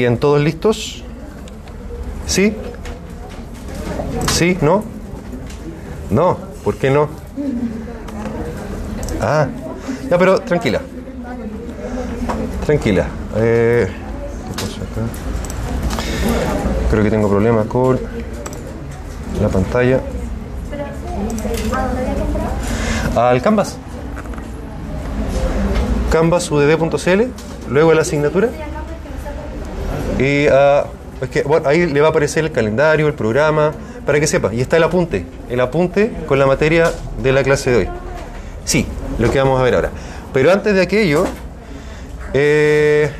Bien, 0.00 0.16
¿todos 0.16 0.40
listos? 0.40 1.04
¿Sí? 2.26 2.56
¿Sí? 4.32 4.56
¿No? 4.62 4.82
No, 6.08 6.38
¿por 6.64 6.76
qué 6.76 6.88
no? 6.88 7.10
Ah, 9.20 9.46
ya, 10.08 10.16
pero 10.16 10.40
tranquila. 10.40 10.80
Tranquila. 12.64 13.08
Eh. 13.36 13.90
Creo 16.90 17.02
que 17.02 17.10
tengo 17.10 17.28
problemas 17.28 17.66
con 17.66 18.00
la 19.38 19.48
pantalla. 19.50 20.00
Al 23.16 23.42
Canvas. 23.42 23.76
Canvas.udb.cl, 26.10 27.22
luego 27.68 27.92
la 27.92 28.00
asignatura. 28.00 28.48
Y 30.20 30.48
ah, 30.48 30.84
es 31.22 31.30
que, 31.30 31.44
ahí 31.64 31.86
le 31.86 32.00
va 32.02 32.08
a 32.08 32.10
aparecer 32.10 32.44
el 32.44 32.52
calendario, 32.52 33.06
el 33.06 33.14
programa, 33.14 33.72
para 34.04 34.20
que 34.20 34.26
sepa. 34.26 34.52
Y 34.52 34.60
está 34.60 34.76
el 34.76 34.82
apunte, 34.82 35.24
el 35.48 35.60
apunte 35.60 36.12
con 36.26 36.38
la 36.38 36.46
materia 36.46 36.92
de 37.22 37.32
la 37.32 37.42
clase 37.42 37.70
de 37.70 37.76
hoy. 37.78 37.88
Sí, 38.66 38.86
lo 39.18 39.30
que 39.30 39.38
vamos 39.38 39.58
a 39.58 39.62
ver 39.62 39.74
ahora. 39.74 39.90
Pero 40.34 40.52
antes 40.52 40.74
de 40.74 40.82
aquello, 40.82 41.24
eh, 42.34 43.10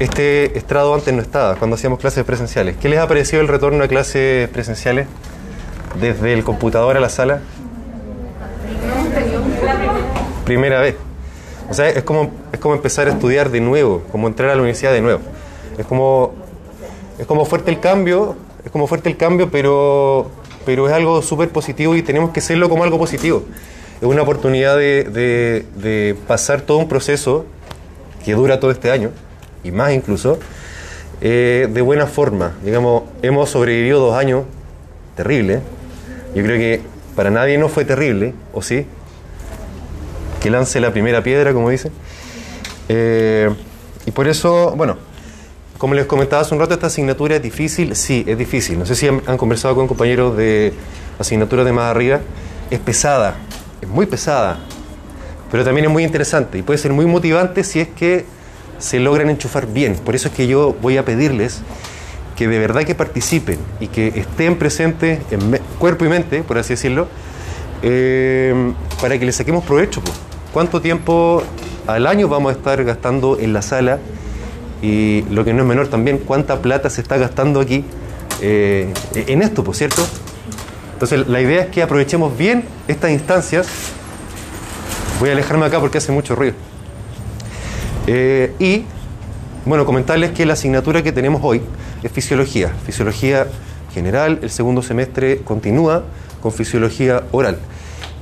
este 0.00 0.58
estrado 0.58 0.92
antes 0.92 1.14
no 1.14 1.22
estaba, 1.22 1.54
cuando 1.54 1.76
hacíamos 1.76 2.00
clases 2.00 2.24
presenciales. 2.24 2.76
¿Qué 2.76 2.88
les 2.88 2.98
ha 2.98 3.06
parecido 3.06 3.40
el 3.40 3.46
retorno 3.46 3.84
a 3.84 3.88
clases 3.88 4.48
presenciales? 4.48 5.06
Desde 6.00 6.32
el 6.32 6.42
computador 6.42 6.96
a 6.96 7.00
la 7.00 7.08
sala. 7.08 7.40
Primera 10.44 10.80
vez. 10.80 10.96
O 11.70 11.74
sea, 11.74 11.88
es 11.88 12.02
como, 12.02 12.30
es 12.52 12.58
como 12.58 12.74
empezar 12.74 13.08
a 13.08 13.12
estudiar 13.12 13.50
de 13.50 13.60
nuevo, 13.60 14.04
como 14.12 14.28
entrar 14.28 14.50
a 14.50 14.54
la 14.54 14.60
universidad 14.60 14.92
de 14.92 15.00
nuevo. 15.00 15.20
Es 15.78 15.86
como, 15.86 16.32
es 17.18 17.26
como 17.26 17.44
fuerte 17.44 17.70
el 17.70 17.80
cambio, 17.80 18.36
es 18.64 18.70
como 18.70 18.86
fuerte 18.86 19.08
el 19.08 19.16
cambio, 19.16 19.50
pero, 19.50 20.30
pero 20.64 20.88
es 20.88 20.92
algo 20.92 21.22
súper 21.22 21.50
positivo 21.50 21.94
y 21.94 22.02
tenemos 22.02 22.30
que 22.30 22.40
hacerlo 22.40 22.68
como 22.68 22.84
algo 22.84 22.98
positivo. 22.98 23.44
Es 24.00 24.06
una 24.06 24.22
oportunidad 24.22 24.76
de, 24.76 25.04
de, 25.74 26.16
pasar 26.26 26.60
todo 26.62 26.78
un 26.78 26.88
proceso 26.88 27.46
que 28.24 28.34
dura 28.34 28.60
todo 28.60 28.70
este 28.70 28.90
año, 28.90 29.10
y 29.64 29.70
más 29.70 29.92
incluso, 29.92 30.38
eh, 31.20 31.68
de 31.70 31.80
buena 31.80 32.06
forma. 32.06 32.54
Digamos, 32.62 33.04
hemos 33.22 33.50
sobrevivido 33.50 34.00
dos 34.00 34.16
años 34.16 34.44
terribles. 35.16 35.60
Yo 36.34 36.42
creo 36.42 36.58
que 36.58 36.80
para 37.14 37.30
nadie 37.30 37.56
no 37.56 37.68
fue 37.68 37.84
terrible, 37.84 38.34
¿o 38.52 38.60
sí? 38.60 38.86
Que 40.40 40.50
lance 40.50 40.78
la 40.80 40.92
primera 40.92 41.22
piedra, 41.22 41.54
como 41.54 41.70
dice. 41.70 41.90
Eh, 42.88 43.48
y 44.04 44.10
por 44.10 44.28
eso, 44.28 44.74
bueno, 44.76 44.98
como 45.78 45.94
les 45.94 46.06
comentaba 46.06 46.42
hace 46.42 46.54
un 46.54 46.60
rato, 46.60 46.74
esta 46.74 46.86
asignatura 46.86 47.36
es 47.36 47.42
difícil. 47.42 47.94
Sí, 47.94 48.24
es 48.26 48.38
difícil. 48.38 48.78
No 48.78 48.86
sé 48.86 48.94
si 48.94 49.08
han, 49.08 49.20
conversado 49.36 49.74
con 49.74 49.86
compañeros 49.86 50.36
de 50.36 50.72
asignaturas 51.18 51.64
de 51.64 51.72
más 51.72 51.90
arriba. 51.90 52.20
Es 52.70 52.80
pesada, 52.80 53.36
es 53.80 53.88
muy 53.88 54.06
pesada, 54.06 54.58
pero 55.52 55.64
también 55.64 55.86
es 55.86 55.92
muy 55.92 56.02
interesante 56.02 56.58
y 56.58 56.62
puede 56.62 56.78
ser 56.78 56.92
muy 56.92 57.06
motivante 57.06 57.62
si 57.62 57.78
es 57.78 57.88
que 57.88 58.24
se 58.78 58.98
logran 58.98 59.30
enchufar 59.30 59.66
bien. 59.66 59.94
Por 59.94 60.16
eso 60.16 60.28
es 60.28 60.34
que 60.34 60.48
yo 60.48 60.74
voy 60.82 60.96
a 60.96 61.04
pedirles 61.04 61.60
que 62.34 62.48
de 62.48 62.58
verdad 62.58 62.82
que 62.82 62.96
participen 62.96 63.58
y 63.78 63.86
que 63.86 64.08
estén 64.08 64.58
presentes 64.58 65.20
en 65.30 65.60
cuerpo 65.78 66.04
y 66.04 66.08
mente, 66.08 66.42
por 66.42 66.58
así 66.58 66.70
decirlo, 66.70 67.06
eh, 67.82 68.72
para 69.00 69.18
que 69.18 69.24
le 69.24 69.32
saquemos 69.32 69.64
provecho. 69.64 70.02
¿Cuánto 70.52 70.80
tiempo 70.80 71.42
al 71.86 72.06
año 72.08 72.28
vamos 72.28 72.52
a 72.52 72.56
estar 72.56 72.82
gastando 72.82 73.38
en 73.38 73.52
la 73.52 73.62
sala? 73.62 74.00
Y 74.82 75.22
lo 75.30 75.44
que 75.44 75.52
no 75.52 75.62
es 75.62 75.68
menor 75.68 75.88
también, 75.88 76.18
¿cuánta 76.18 76.60
plata 76.60 76.90
se 76.90 77.00
está 77.00 77.16
gastando 77.16 77.60
aquí 77.60 77.84
eh, 78.40 78.92
en 79.14 79.42
esto, 79.42 79.64
por 79.64 79.74
cierto? 79.74 80.02
Entonces 80.92 81.28
la 81.28 81.40
idea 81.40 81.62
es 81.62 81.68
que 81.68 81.82
aprovechemos 81.82 82.36
bien 82.36 82.64
estas 82.88 83.10
instancias. 83.10 83.66
Voy 85.20 85.30
a 85.30 85.32
alejarme 85.32 85.66
acá 85.66 85.80
porque 85.80 85.98
hace 85.98 86.12
mucho 86.12 86.34
ruido. 86.34 86.54
Eh, 88.06 88.54
y, 88.58 88.84
bueno, 89.64 89.84
comentarles 89.84 90.30
que 90.30 90.46
la 90.46 90.52
asignatura 90.52 91.02
que 91.02 91.12
tenemos 91.12 91.40
hoy 91.42 91.60
es 92.02 92.12
fisiología. 92.12 92.72
Fisiología 92.84 93.46
general, 93.92 94.38
el 94.42 94.50
segundo 94.50 94.82
semestre 94.82 95.38
continúa 95.38 96.04
con 96.40 96.52
fisiología 96.52 97.24
oral. 97.32 97.58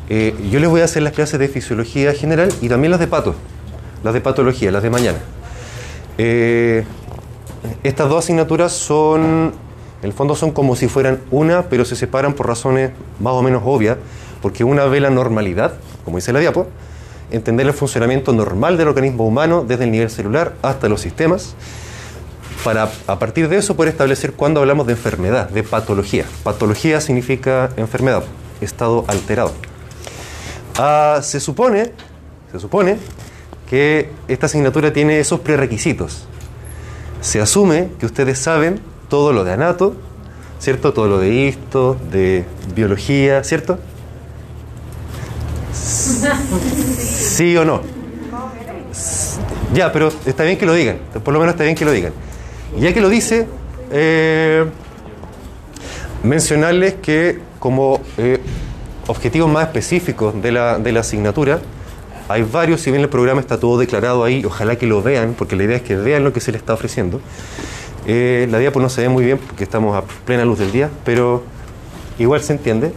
Eh, 0.08 0.34
yo 0.50 0.60
les 0.60 0.68
voy 0.68 0.80
a 0.82 0.84
hacer 0.84 1.02
las 1.02 1.12
clases 1.12 1.38
de 1.38 1.48
fisiología 1.48 2.12
general 2.12 2.52
y 2.60 2.68
también 2.68 2.90
las 2.90 3.00
de 3.00 3.06
pato, 3.06 3.34
las 4.02 4.14
de 4.14 4.20
patología, 4.20 4.70
las 4.70 4.82
de 4.82 4.90
mañana. 4.90 5.18
Eh, 6.18 6.84
estas 7.82 8.08
dos 8.08 8.24
asignaturas 8.24 8.72
son, 8.72 9.52
en 10.02 10.04
el 10.04 10.12
fondo 10.12 10.34
son 10.34 10.52
como 10.52 10.76
si 10.76 10.88
fueran 10.88 11.20
una, 11.30 11.62
pero 11.64 11.84
se 11.84 11.96
separan 11.96 12.34
por 12.34 12.46
razones 12.46 12.92
más 13.20 13.32
o 13.32 13.42
menos 13.42 13.62
obvias, 13.64 13.96
porque 14.42 14.64
una 14.64 14.84
ve 14.84 15.00
la 15.00 15.10
normalidad, 15.10 15.74
como 16.04 16.18
dice 16.18 16.32
la 16.32 16.40
diapo, 16.40 16.66
entender 17.30 17.66
el 17.66 17.72
funcionamiento 17.72 18.32
normal 18.32 18.76
del 18.76 18.88
organismo 18.88 19.26
humano 19.26 19.64
desde 19.66 19.84
el 19.84 19.90
nivel 19.90 20.10
celular 20.10 20.54
hasta 20.62 20.88
los 20.88 21.00
sistemas, 21.00 21.54
para 22.62 22.90
a 23.06 23.18
partir 23.18 23.48
de 23.48 23.56
eso 23.56 23.76
poder 23.76 23.92
establecer 23.92 24.32
cuándo 24.32 24.60
hablamos 24.60 24.86
de 24.86 24.92
enfermedad, 24.92 25.50
de 25.50 25.62
patología. 25.62 26.24
Patología 26.42 27.00
significa 27.00 27.70
enfermedad, 27.76 28.24
estado 28.60 29.04
alterado. 29.08 29.52
Ah, 30.78 31.20
se 31.22 31.40
supone, 31.40 31.92
se 32.52 32.60
supone 32.60 32.98
que 33.68 34.10
esta 34.28 34.46
asignatura 34.46 34.92
tiene 34.92 35.20
esos 35.20 35.40
prerequisitos. 35.40 36.26
Se 37.20 37.40
asume 37.40 37.88
que 37.98 38.06
ustedes 38.06 38.38
saben 38.38 38.80
todo 39.08 39.32
lo 39.32 39.44
de 39.44 39.52
anato, 39.52 39.94
¿cierto? 40.58 40.92
Todo 40.92 41.08
lo 41.08 41.18
de 41.18 41.32
histo, 41.32 41.96
de 42.10 42.44
biología, 42.74 43.42
¿cierto? 43.44 43.78
¿Sí 45.72 47.56
o 47.56 47.64
no? 47.64 47.82
Ya, 49.74 49.92
pero 49.92 50.12
está 50.24 50.44
bien 50.44 50.56
que 50.56 50.66
lo 50.66 50.74
digan, 50.74 50.98
por 51.24 51.34
lo 51.34 51.40
menos 51.40 51.54
está 51.54 51.64
bien 51.64 51.74
que 51.74 51.84
lo 51.84 51.92
digan. 51.92 52.12
Ya 52.78 52.92
que 52.92 53.00
lo 53.00 53.08
dice, 53.08 53.46
eh, 53.90 54.66
mencionarles 56.22 56.94
que 56.94 57.40
como 57.58 58.00
eh, 58.18 58.40
objetivos 59.06 59.50
más 59.50 59.66
específicos 59.66 60.40
de 60.40 60.52
la, 60.52 60.78
de 60.78 60.92
la 60.92 61.00
asignatura, 61.00 61.60
hay 62.28 62.42
varios, 62.42 62.80
si 62.80 62.90
bien 62.90 63.02
el 63.02 63.08
programa 63.08 63.40
está 63.40 63.60
todo 63.60 63.78
declarado 63.78 64.24
ahí, 64.24 64.44
ojalá 64.44 64.76
que 64.76 64.86
lo 64.86 65.02
vean, 65.02 65.34
porque 65.36 65.56
la 65.56 65.64
idea 65.64 65.76
es 65.76 65.82
que 65.82 65.96
vean 65.96 66.24
lo 66.24 66.32
que 66.32 66.40
se 66.40 66.52
les 66.52 66.60
está 66.60 66.72
ofreciendo. 66.72 67.20
Eh, 68.06 68.46
la 68.50 68.58
diapo 68.58 68.80
no 68.80 68.88
se 68.88 69.02
ve 69.02 69.08
muy 69.08 69.24
bien 69.24 69.38
porque 69.38 69.64
estamos 69.64 69.96
a 69.96 70.02
plena 70.24 70.44
luz 70.44 70.58
del 70.58 70.72
día, 70.72 70.90
pero 71.04 71.42
igual 72.18 72.40
se 72.42 72.54
entiende. 72.54 72.92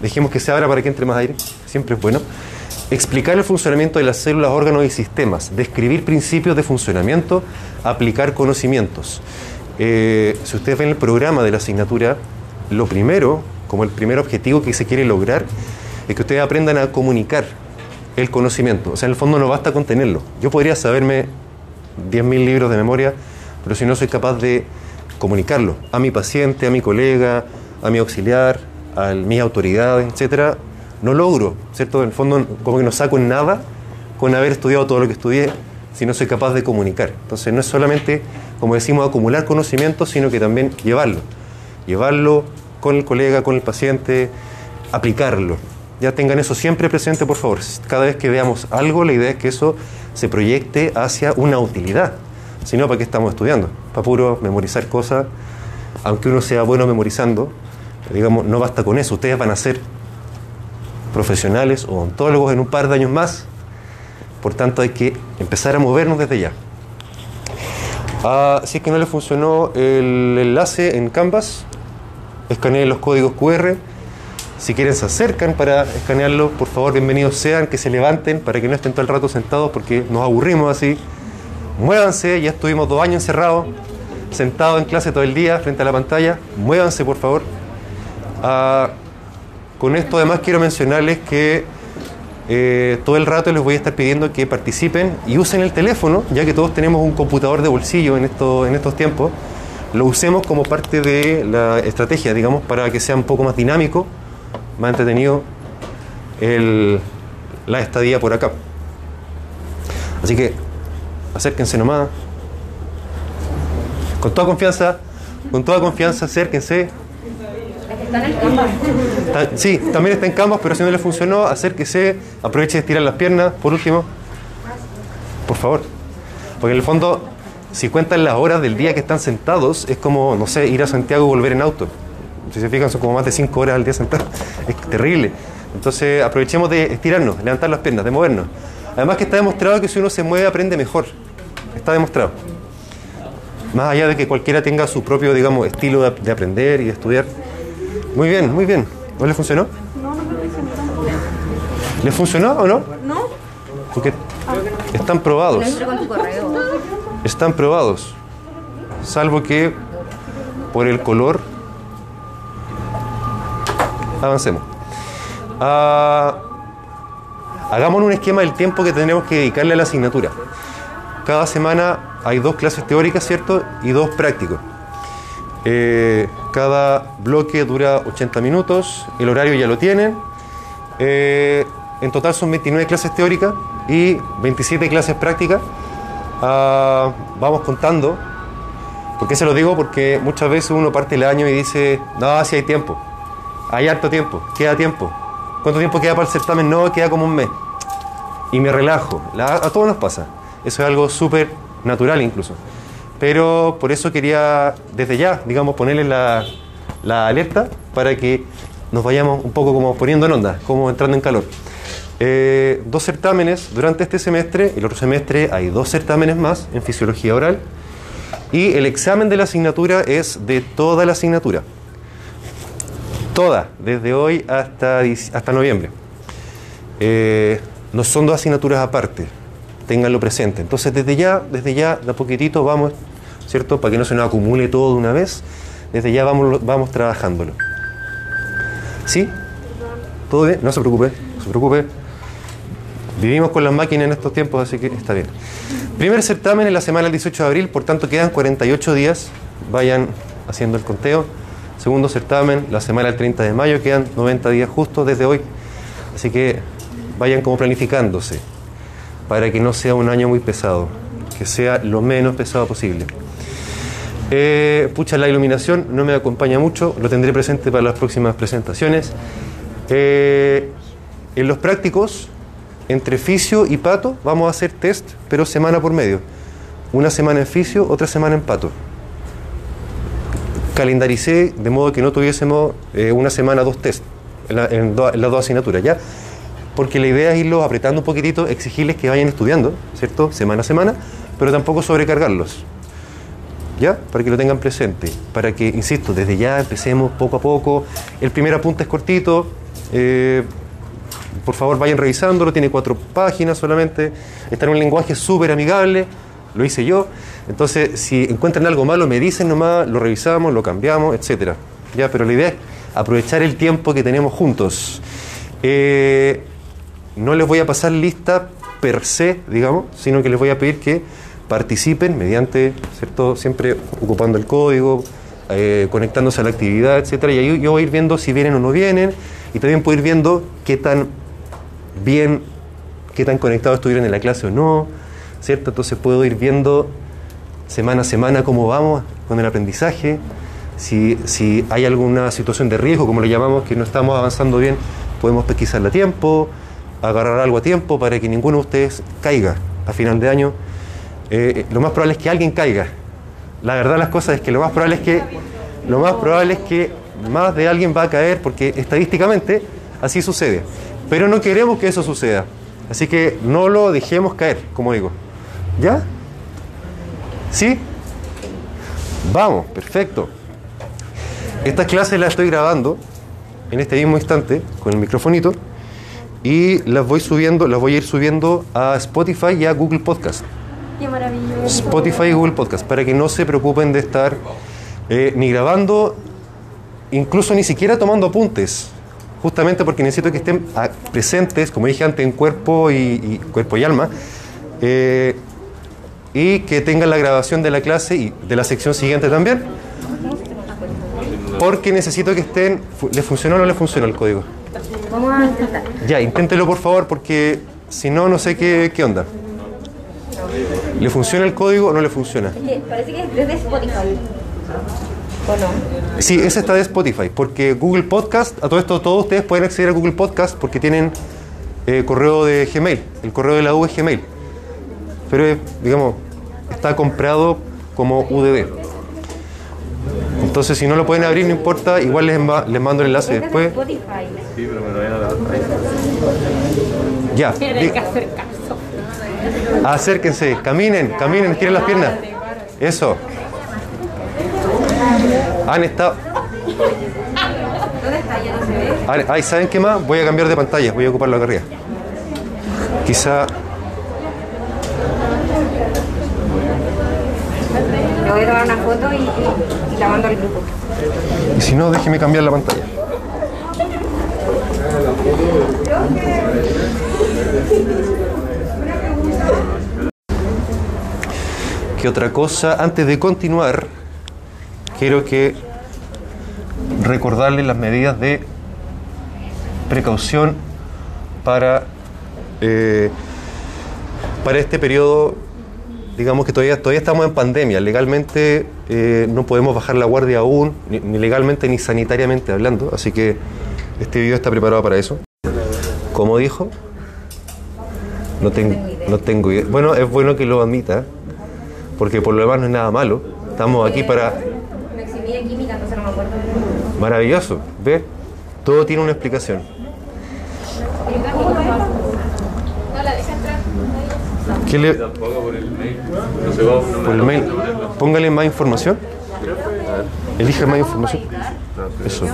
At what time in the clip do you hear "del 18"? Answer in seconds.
247.04-247.40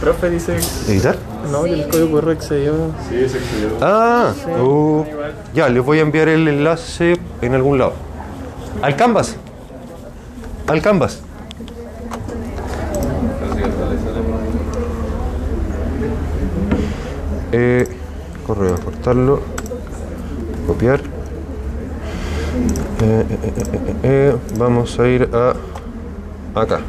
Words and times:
Profe 0.00 0.30
dice 0.30 0.56
¿Editar? 0.88 1.16
no, 1.52 1.64
que 1.64 1.72
el 1.74 1.88
código 1.88 2.20
QR 2.20 2.30
excedió. 2.32 2.72
Sí, 3.08 3.16
es 3.16 3.34
excedió. 3.34 3.68
Ah, 3.80 4.32
uh, 4.60 5.04
ya, 5.54 5.68
les 5.68 5.84
voy 5.84 5.98
a 5.98 6.02
enviar 6.02 6.28
el 6.28 6.48
enlace 6.48 7.16
en 7.40 7.54
algún 7.54 7.78
lado. 7.78 7.92
Al 8.82 8.96
Canvas. 8.96 9.36
Al 10.66 10.82
Canvas. 10.82 11.20
Eh, 17.52 17.86
correo, 18.46 18.74
cortarlo. 18.84 19.40
Copiar. 20.66 21.15
Eh, 22.56 23.24
eh, 23.28 23.94
eh, 24.02 24.36
vamos 24.56 24.98
a 24.98 25.06
ir 25.06 25.28
a 25.32 25.54
acá. 26.58 26.80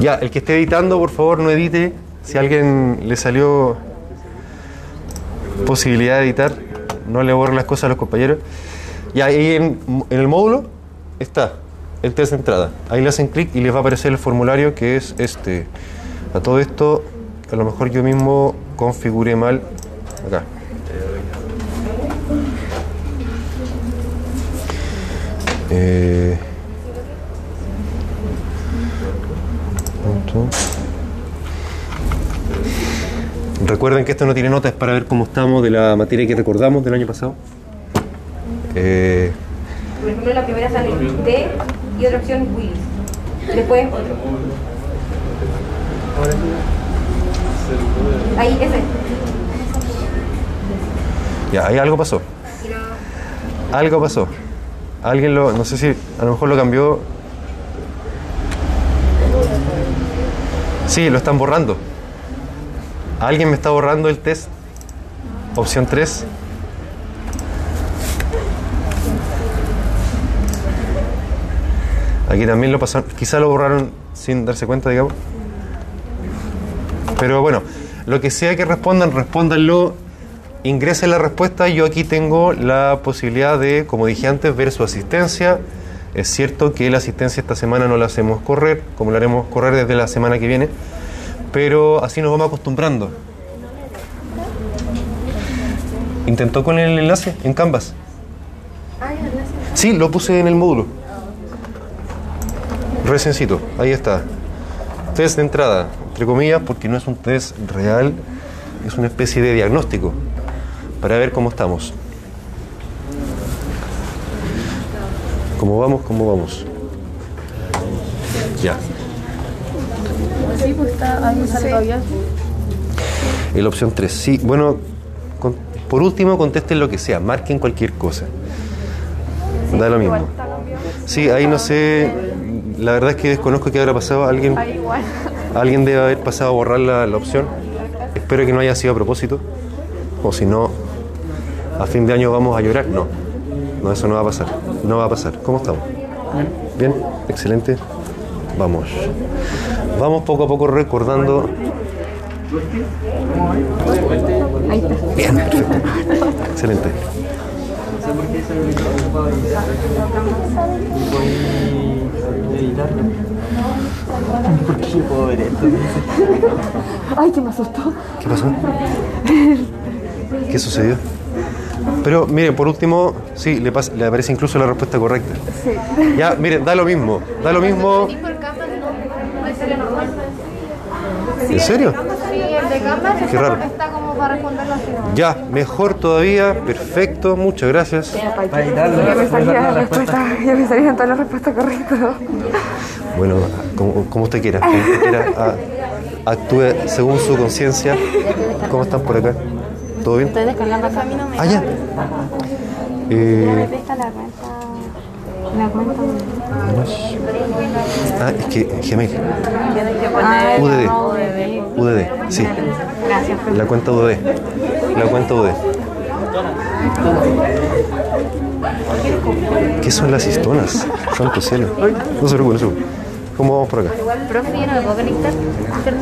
Ya, 0.00 0.14
el 0.14 0.30
que 0.30 0.38
esté 0.38 0.56
editando, 0.56 0.98
por 0.98 1.10
favor, 1.10 1.38
no 1.38 1.50
edite. 1.50 1.92
Si 2.22 2.38
a 2.38 2.40
alguien 2.40 3.00
le 3.04 3.16
salió 3.16 3.76
posibilidad 5.66 6.18
de 6.18 6.24
editar, 6.24 6.52
no 7.06 7.22
le 7.22 7.34
borre 7.34 7.54
las 7.54 7.64
cosas 7.66 7.84
a 7.84 7.88
los 7.88 7.98
compañeros. 7.98 8.38
Y 9.12 9.20
ahí 9.20 9.56
en 9.56 9.78
el 10.08 10.28
módulo 10.28 10.64
está 11.18 11.52
el 12.04 12.12
test 12.12 12.32
de 12.32 12.38
entrada. 12.38 12.70
Ahí 12.90 13.00
le 13.00 13.08
hacen 13.08 13.28
clic 13.28 13.48
y 13.54 13.60
les 13.60 13.72
va 13.72 13.78
a 13.78 13.80
aparecer 13.80 14.12
el 14.12 14.18
formulario 14.18 14.74
que 14.74 14.96
es 14.96 15.14
este. 15.16 15.66
A 16.34 16.40
todo 16.40 16.60
esto, 16.60 17.02
a 17.50 17.56
lo 17.56 17.64
mejor 17.64 17.90
yo 17.90 18.02
mismo 18.02 18.54
configuré 18.76 19.36
mal 19.36 19.62
acá. 20.26 20.42
Eh. 25.70 26.38
Recuerden 33.64 34.04
que 34.04 34.12
esto 34.12 34.26
no 34.26 34.34
tiene 34.34 34.50
notas 34.50 34.72
para 34.72 34.92
ver 34.92 35.06
cómo 35.06 35.24
estamos 35.24 35.62
de 35.62 35.70
la 35.70 35.96
materia 35.96 36.26
que 36.26 36.34
recordamos 36.34 36.84
del 36.84 36.94
año 36.94 37.06
pasado. 37.06 37.34
Eh, 38.74 39.32
Por 40.00 40.10
ejemplo, 40.10 40.34
la 40.34 40.44
primera 40.44 40.70
sale 40.70 40.90
y 41.98 42.06
otra 42.06 42.18
opción 42.18 42.48
Willis. 42.54 42.78
Después 43.54 43.86
otro. 43.92 44.16
Ahí, 48.38 48.58
ese. 48.60 48.80
ya, 51.52 51.66
ahí 51.66 51.78
algo 51.78 51.96
pasó. 51.96 52.20
Algo 53.72 54.00
pasó. 54.00 54.28
Alguien 55.02 55.34
lo, 55.34 55.52
no 55.52 55.64
sé 55.64 55.76
si 55.76 55.94
a 56.20 56.24
lo 56.24 56.32
mejor 56.32 56.48
lo 56.48 56.56
cambió. 56.56 57.00
Sí, 60.86 61.10
lo 61.10 61.18
están 61.18 61.38
borrando. 61.38 61.76
Alguien 63.20 63.50
me 63.50 63.56
está 63.56 63.70
borrando 63.70 64.08
el 64.08 64.18
test. 64.18 64.48
Opción 65.56 65.86
3. 65.86 66.24
Aquí 72.34 72.46
también 72.46 72.72
lo 72.72 72.80
pasaron. 72.80 73.08
Quizá 73.16 73.38
lo 73.38 73.48
borraron 73.48 73.92
sin 74.12 74.44
darse 74.44 74.66
cuenta, 74.66 74.90
digamos. 74.90 75.12
Pero 77.20 77.42
bueno, 77.42 77.62
lo 78.06 78.20
que 78.20 78.32
sea 78.32 78.56
que 78.56 78.64
respondan, 78.64 79.12
respóndanlo. 79.12 79.94
Ingresen 80.64 81.10
la 81.10 81.18
respuesta. 81.18 81.68
Yo 81.68 81.84
aquí 81.84 82.02
tengo 82.02 82.52
la 82.52 82.98
posibilidad 83.04 83.56
de, 83.56 83.86
como 83.86 84.06
dije 84.06 84.26
antes, 84.26 84.56
ver 84.56 84.72
su 84.72 84.82
asistencia. 84.82 85.60
Es 86.14 86.26
cierto 86.26 86.74
que 86.74 86.90
la 86.90 86.98
asistencia 86.98 87.40
esta 87.40 87.54
semana 87.54 87.86
no 87.86 87.96
la 87.98 88.06
hacemos 88.06 88.40
correr, 88.40 88.82
como 88.98 89.12
la 89.12 89.18
haremos 89.18 89.46
correr 89.46 89.74
desde 89.74 89.94
la 89.94 90.08
semana 90.08 90.40
que 90.40 90.48
viene, 90.48 90.68
pero 91.52 92.02
así 92.02 92.20
nos 92.20 92.32
vamos 92.32 92.48
acostumbrando. 92.48 93.10
¿Intentó 96.26 96.64
con 96.64 96.78
el 96.78 96.98
enlace 96.98 97.36
en 97.44 97.52
Canvas? 97.52 97.94
Ah. 99.00 99.12
Sí, 99.74 99.92
lo 99.92 100.10
puse 100.10 100.40
en 100.40 100.48
el 100.48 100.54
módulo. 100.54 101.03
Recencito, 103.04 103.60
ahí 103.78 103.90
está. 103.90 104.22
Test 105.14 105.36
de 105.36 105.42
entrada, 105.42 105.88
entre 106.08 106.26
comillas, 106.26 106.62
porque 106.66 106.88
no 106.88 106.96
es 106.96 107.06
un 107.06 107.16
test 107.16 107.54
real, 107.72 108.12
es 108.86 108.94
una 108.94 109.06
especie 109.06 109.42
de 109.42 109.54
diagnóstico 109.54 110.12
para 111.00 111.18
ver 111.18 111.32
cómo 111.32 111.50
estamos. 111.50 111.92
¿Cómo 115.58 115.78
vamos? 115.78 116.02
¿Cómo 116.06 116.26
vamos? 116.28 116.66
Ya. 118.62 118.76
Sí, 120.62 120.74
pues 120.76 120.90
está 120.92 121.28
ahí 121.28 121.36
la 123.62 123.68
opción 123.68 123.92
3, 123.94 124.12
sí. 124.12 124.40
Bueno, 124.42 124.78
con- 125.38 125.54
por 125.88 126.02
último, 126.02 126.36
contesten 126.38 126.80
lo 126.80 126.88
que 126.88 126.98
sea, 126.98 127.20
marquen 127.20 127.58
cualquier 127.58 127.92
cosa. 127.92 128.24
Da 129.78 129.88
lo 129.88 129.98
mismo. 129.98 130.26
Sí, 131.06 131.28
ahí 131.28 131.46
no 131.46 131.58
sé, 131.58 132.10
la 132.78 132.92
verdad 132.92 133.10
es 133.10 133.16
que 133.16 133.28
desconozco 133.28 133.70
qué 133.70 133.80
habrá 133.80 133.94
pasado. 133.94 134.24
Alguien, 134.24 134.56
alguien 135.54 135.84
debe 135.84 136.00
haber 136.00 136.18
pasado 136.18 136.50
a 136.50 136.52
borrar 136.54 136.80
la, 136.80 137.06
la 137.06 137.16
opción. 137.16 137.46
Espero 138.14 138.46
que 138.46 138.52
no 138.52 138.60
haya 138.60 138.74
sido 138.74 138.92
a 138.92 138.94
propósito. 138.94 139.40
O 140.22 140.32
si 140.32 140.46
no, 140.46 140.70
a 141.78 141.86
fin 141.86 142.06
de 142.06 142.14
año 142.14 142.32
vamos 142.32 142.56
a 142.56 142.60
llorar. 142.60 142.86
No, 142.86 143.06
no, 143.82 143.92
eso 143.92 144.08
no 144.08 144.14
va 144.14 144.20
a 144.20 144.24
pasar. 144.24 144.46
No 144.84 144.98
va 144.98 145.04
a 145.04 145.08
pasar. 145.08 145.40
¿Cómo 145.42 145.58
estamos? 145.58 145.82
Bien, 146.78 146.94
excelente. 147.28 147.76
Vamos. 148.58 148.88
Vamos 150.00 150.22
poco 150.24 150.44
a 150.44 150.48
poco 150.48 150.66
recordando. 150.66 151.48
Bien, 155.16 155.34
perfecto. 155.36 155.74
Excelente. 156.50 156.88
¿Por 164.66 164.76
qué 164.78 164.90
yo 164.90 164.98
puedo 165.04 165.26
ver 165.26 165.40
esto? 165.40 165.66
Ay, 167.16 167.30
que 167.30 167.40
me 167.40 167.50
asustó. 167.50 167.92
¿Qué 168.20 168.28
pasó? 168.28 168.46
¿Qué 170.50 170.58
sucedió? 170.58 170.96
Pero 172.02 172.26
miren, 172.26 172.54
por 172.56 172.68
último, 172.68 173.14
sí, 173.34 173.60
le, 173.60 173.72
pas- 173.72 173.92
le 173.92 174.06
aparece 174.06 174.32
incluso 174.32 174.58
la 174.58 174.66
respuesta 174.66 174.98
correcta. 174.98 175.34
Ya, 176.16 176.34
miren, 176.38 176.64
da 176.64 176.74
lo 176.74 176.84
mismo. 176.84 177.20
Da 177.42 177.52
lo 177.52 177.60
mismo. 177.60 178.08
¿En 181.50 181.60
serio? 181.60 181.92
Sí, 182.34 182.40
el 182.54 182.68
de 182.68 182.80
Canvas 182.80 183.14
Qué 183.30 183.36
raro. 183.38 183.56
está 183.62 183.88
como 183.90 184.14
para 184.14 184.34
responderlo 184.34 184.74
así. 184.74 184.84
¿no? 184.90 185.14
Ya, 185.14 185.36
mejor 185.50 185.94
todavía. 185.94 186.54
Perfecto, 186.66 187.36
muchas 187.36 187.68
gracias. 187.68 188.08
Para 188.50 188.64
editarlo. 188.64 189.04
Ya 189.06 189.14
me 189.14 189.28
salía 189.28 189.52
la 189.52 189.60
la 189.70 189.80
respuesta, 189.80 190.26
ya 190.44 190.54
me 190.54 190.66
salían 190.68 190.94
todas 190.96 191.08
las 191.10 191.18
respuestas 191.18 191.54
correctas. 191.54 191.98
Bueno, 193.16 193.36
como, 193.76 194.04
como 194.06 194.24
usted 194.24 194.42
quiera. 194.42 194.60
Como 194.60 194.76
usted 194.78 195.00
quiera, 195.02 195.24
a- 195.36 196.30
actúe 196.30 196.62
según 196.86 197.18
su 197.18 197.36
conciencia. 197.36 197.96
¿Cómo 198.70 198.82
están 198.82 199.00
por 199.02 199.16
acá? 199.16 199.34
¿Todo 200.02 200.16
bien? 200.16 200.28
Estoy 200.28 200.44
descargando 200.46 200.86
acá. 200.88 201.00
A 201.00 201.04
mí 201.04 201.14
no 201.14 201.28
me 201.28 201.38
Ah, 201.38 201.44
ya. 201.46 201.62
Eh, 203.10 203.68
la 205.56 205.68
cuenta. 205.68 206.02
La 208.18 208.26
ah, 208.26 208.30
es 208.30 208.44
que 208.46 208.64
Gmail. 208.64 209.10
Que 209.10 209.18
UDD. 210.62 210.88
UDD. 210.88 211.78
UDD, 211.78 212.30
sí. 212.30 212.46
Gracias. 213.06 213.38
La 213.56 213.66
cuenta 213.66 213.92
UD. 213.92 214.12
La 214.96 215.04
cuenta 215.04 215.34
UD. 215.34 215.48
¿Qué 219.82 219.90
son 219.90 220.10
las 220.10 220.26
histonas? 220.26 220.86
Santo 221.16 221.40
cielo. 221.40 221.68
No 222.20 222.28
se 222.28 222.34
preocupe, 222.34 222.54
no 222.54 222.58
se 222.58 222.66
preocupe. 222.66 222.84
¿Cómo 223.36 223.52
vamos 223.54 223.68
por 223.68 223.80
acá? 223.80 223.90
Profe, 224.28 224.60
yo 224.60 224.66
no 224.66 224.72
me 224.72 224.80
puedo 224.80 224.96
conectar. 224.96 225.32